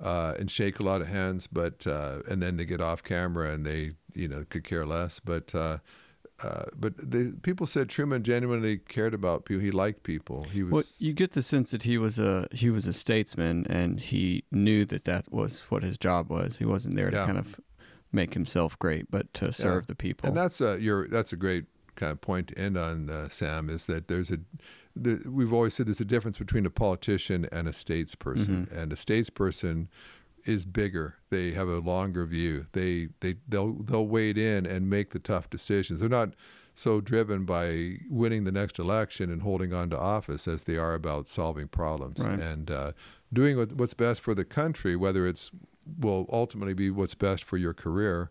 uh, 0.00 0.34
and 0.38 0.50
shake 0.50 0.78
a 0.80 0.82
lot 0.84 1.00
of 1.02 1.08
hands, 1.08 1.46
but 1.48 1.86
uh, 1.86 2.20
and 2.28 2.42
then 2.42 2.56
they 2.56 2.64
get 2.64 2.80
off 2.80 3.02
camera 3.02 3.50
and 3.52 3.66
they 3.66 3.92
you 4.14 4.26
know 4.28 4.44
could 4.48 4.64
care 4.64 4.86
less. 4.86 5.20
But 5.20 5.54
uh, 6.42 6.64
but 6.78 6.92
they, 6.98 7.30
people 7.42 7.66
said 7.66 7.88
Truman 7.88 8.22
genuinely 8.22 8.78
cared 8.78 9.14
about 9.14 9.44
people. 9.46 9.62
He 9.62 9.70
liked 9.70 10.02
people. 10.02 10.44
He 10.52 10.62
was 10.62 10.72
well, 10.72 10.82
you 10.98 11.12
get 11.12 11.32
the 11.32 11.42
sense 11.42 11.70
that 11.70 11.84
he 11.84 11.96
was 11.98 12.18
a 12.18 12.46
he 12.52 12.68
was 12.70 12.86
a 12.86 12.92
statesman, 12.92 13.66
and 13.68 13.98
he 14.00 14.44
knew 14.50 14.84
that 14.86 15.04
that 15.04 15.32
was 15.32 15.60
what 15.70 15.82
his 15.82 15.96
job 15.98 16.28
was. 16.30 16.58
He 16.58 16.64
wasn't 16.64 16.96
there 16.96 17.10
to 17.10 17.16
Yeah. 17.16 17.26
kind 17.26 17.38
of 17.38 17.58
make 18.12 18.34
himself 18.34 18.78
great, 18.78 19.10
but 19.10 19.32
to 19.34 19.52
serve 19.52 19.86
the 19.86 19.94
people. 19.94 20.28
And 20.28 20.36
that's 20.36 20.60
a 20.60 20.78
you're 20.80 21.08
that's 21.08 21.32
a 21.32 21.36
great 21.36 21.64
kind 21.96 22.12
of 22.12 22.20
point 22.20 22.48
to 22.48 22.58
end 22.58 22.76
on, 22.76 23.08
uh, 23.08 23.28
Sam. 23.30 23.70
Is 23.70 23.86
that 23.86 24.08
there's 24.08 24.30
a 24.30 24.38
the, 24.94 25.22
we've 25.28 25.52
always 25.52 25.74
said 25.74 25.86
there's 25.86 26.00
a 26.00 26.06
difference 26.06 26.38
between 26.38 26.64
a 26.66 26.70
politician 26.70 27.46
and 27.52 27.68
a 27.68 27.72
statesperson, 27.72 28.68
Mhm. 28.68 28.72
and 28.72 28.92
a 28.92 28.96
statesperson 28.96 29.88
is 30.46 30.64
bigger. 30.64 31.16
They 31.30 31.52
have 31.52 31.68
a 31.68 31.78
longer 31.78 32.24
view. 32.26 32.66
They 32.72 33.08
they 33.20 33.36
they'll 33.48 33.74
they'll 33.74 34.06
wade 34.06 34.38
in 34.38 34.64
and 34.66 34.88
make 34.88 35.10
the 35.10 35.18
tough 35.18 35.50
decisions. 35.50 36.00
They're 36.00 36.08
not 36.08 36.34
so 36.74 37.00
driven 37.00 37.44
by 37.44 37.96
winning 38.10 38.44
the 38.44 38.52
next 38.52 38.78
election 38.78 39.30
and 39.30 39.42
holding 39.42 39.72
on 39.72 39.88
to 39.90 39.98
office 39.98 40.46
as 40.46 40.64
they 40.64 40.76
are 40.76 40.92
about 40.94 41.26
solving 41.26 41.68
problems 41.68 42.20
Right. 42.20 42.38
and 42.38 42.70
uh, 42.70 42.92
doing 43.32 43.56
what, 43.56 43.72
what's 43.72 43.94
best 43.94 44.20
for 44.20 44.34
the 44.34 44.44
country, 44.44 44.94
whether 44.94 45.26
it's 45.26 45.50
will 45.98 46.26
ultimately 46.30 46.74
be 46.74 46.90
what's 46.90 47.14
best 47.14 47.44
for 47.44 47.56
your 47.56 47.72
career. 47.72 48.30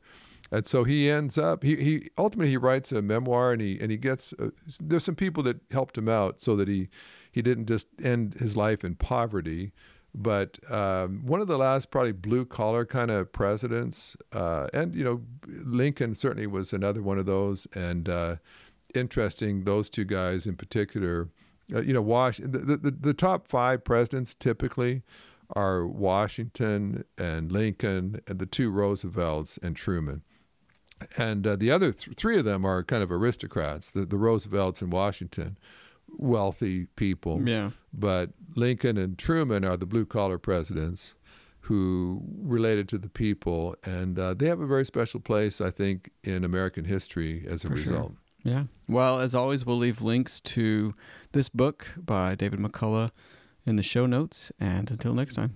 And 0.51 0.67
so 0.67 0.84
he 0.84 1.10
ends 1.10 1.39
up. 1.39 1.63
He, 1.63 1.75
he 1.78 2.10
ultimately 2.19 2.51
he 2.51 2.58
writes 2.58 2.91
a 2.91 3.01
memoir, 3.01 3.51
and 3.51 3.60
he 3.62 3.80
and 3.82 3.89
he 3.89 3.97
gets. 3.97 4.32
Uh, 4.34 4.51
there's 4.80 5.04
some 5.04 5.15
people 5.15 5.41
that 5.43 5.58
helped 5.71 5.97
him 5.97 6.08
out 6.08 6.39
so 6.39 6.56
that 6.56 6.67
he 6.67 6.88
he 7.32 7.41
didn't 7.41 7.65
just 7.65 7.88
end 8.04 8.36
his 8.36 8.56
life 8.56 8.84
in 8.86 8.93
poverty. 8.95 9.71
But 10.17 10.60
um, 10.71 11.25
one 11.25 11.41
of 11.41 11.47
the 11.47 11.58
last 11.58 11.91
probably 11.91 12.13
blue 12.13 12.45
collar 12.45 12.86
kind 12.86 13.12
of 13.12 13.34
presidents, 13.34 14.15
uh, 14.32 14.67
and 14.73 14.95
you 14.95 15.04
know 15.04 15.21
Lincoln 15.45 16.15
certainly 16.15 16.47
was 16.47 16.71
another 16.71 17.01
one 17.01 17.19
of 17.19 17.25
those. 17.25 17.67
And 17.75 18.08
uh, 18.08 18.36
interesting, 18.93 19.65
those 19.65 19.89
two 19.89 20.06
guys 20.06 20.47
in 20.47 20.56
particular. 20.56 21.30
Uh, 21.73 21.82
you 21.82 21.93
know, 21.93 22.01
Wash 22.01 22.38
the, 22.38 22.78
the 22.78 22.91
the 22.91 23.13
top 23.13 23.47
five 23.47 23.84
presidents 23.84 24.36
typically 24.36 25.01
are 25.56 25.86
Washington 25.86 27.06
and 27.17 27.51
Lincoln 27.51 28.21
and 28.28 28.39
the 28.39 28.45
two 28.45 28.69
Roosevelts 28.69 29.58
and 29.62 29.75
Truman. 29.75 30.23
And 31.17 31.45
uh, 31.45 31.56
the 31.56 31.71
other 31.71 31.91
th- 31.91 32.15
three 32.15 32.38
of 32.38 32.45
them 32.45 32.65
are 32.65 32.84
kind 32.84 33.04
of 33.04 33.12
aristocrats, 33.12 33.91
the, 33.91 34.06
the 34.06 34.17
Roosevelts 34.17 34.82
and 34.82 34.91
Washington, 34.91 35.58
wealthy 36.17 36.86
people. 36.95 37.41
yeah, 37.47 37.71
But 37.93 38.32
Lincoln 38.56 38.97
and 38.97 39.17
Truman 39.17 39.63
are 39.65 39.78
the 39.78 39.86
blue 39.86 40.06
collar 40.06 40.38
presidents 40.38 41.15
who 41.62 42.21
related 42.41 42.88
to 42.89 42.97
the 42.97 43.10
people. 43.10 43.75
And 43.84 44.19
uh, 44.19 44.34
they 44.36 44.47
have 44.47 44.60
a 44.62 44.67
very 44.67 44.86
special 44.86 45.19
place, 45.19 45.60
I 45.62 45.71
think, 45.71 46.12
in 46.23 46.43
American 46.43 46.86
history 46.86 47.45
as 47.49 47.63
a 47.63 47.69
For 47.69 47.75
sure. 47.78 47.91
result. 47.93 48.13
yeah. 48.43 48.63
Well, 48.88 49.19
as 49.19 49.34
always, 49.34 49.65
we'll 49.65 49.78
leave 49.78 50.01
links 50.01 50.39
to 50.41 50.93
this 51.32 51.49
book 51.49 51.88
by 51.97 52.36
David 52.36 52.60
McCullough 52.60 53.10
in 53.65 53.78
the 53.78 53.84
show 53.84 54.06
notes. 54.06 54.51
And 54.60 54.91
until 54.91 55.13
next 55.15 55.34
time. 55.36 55.56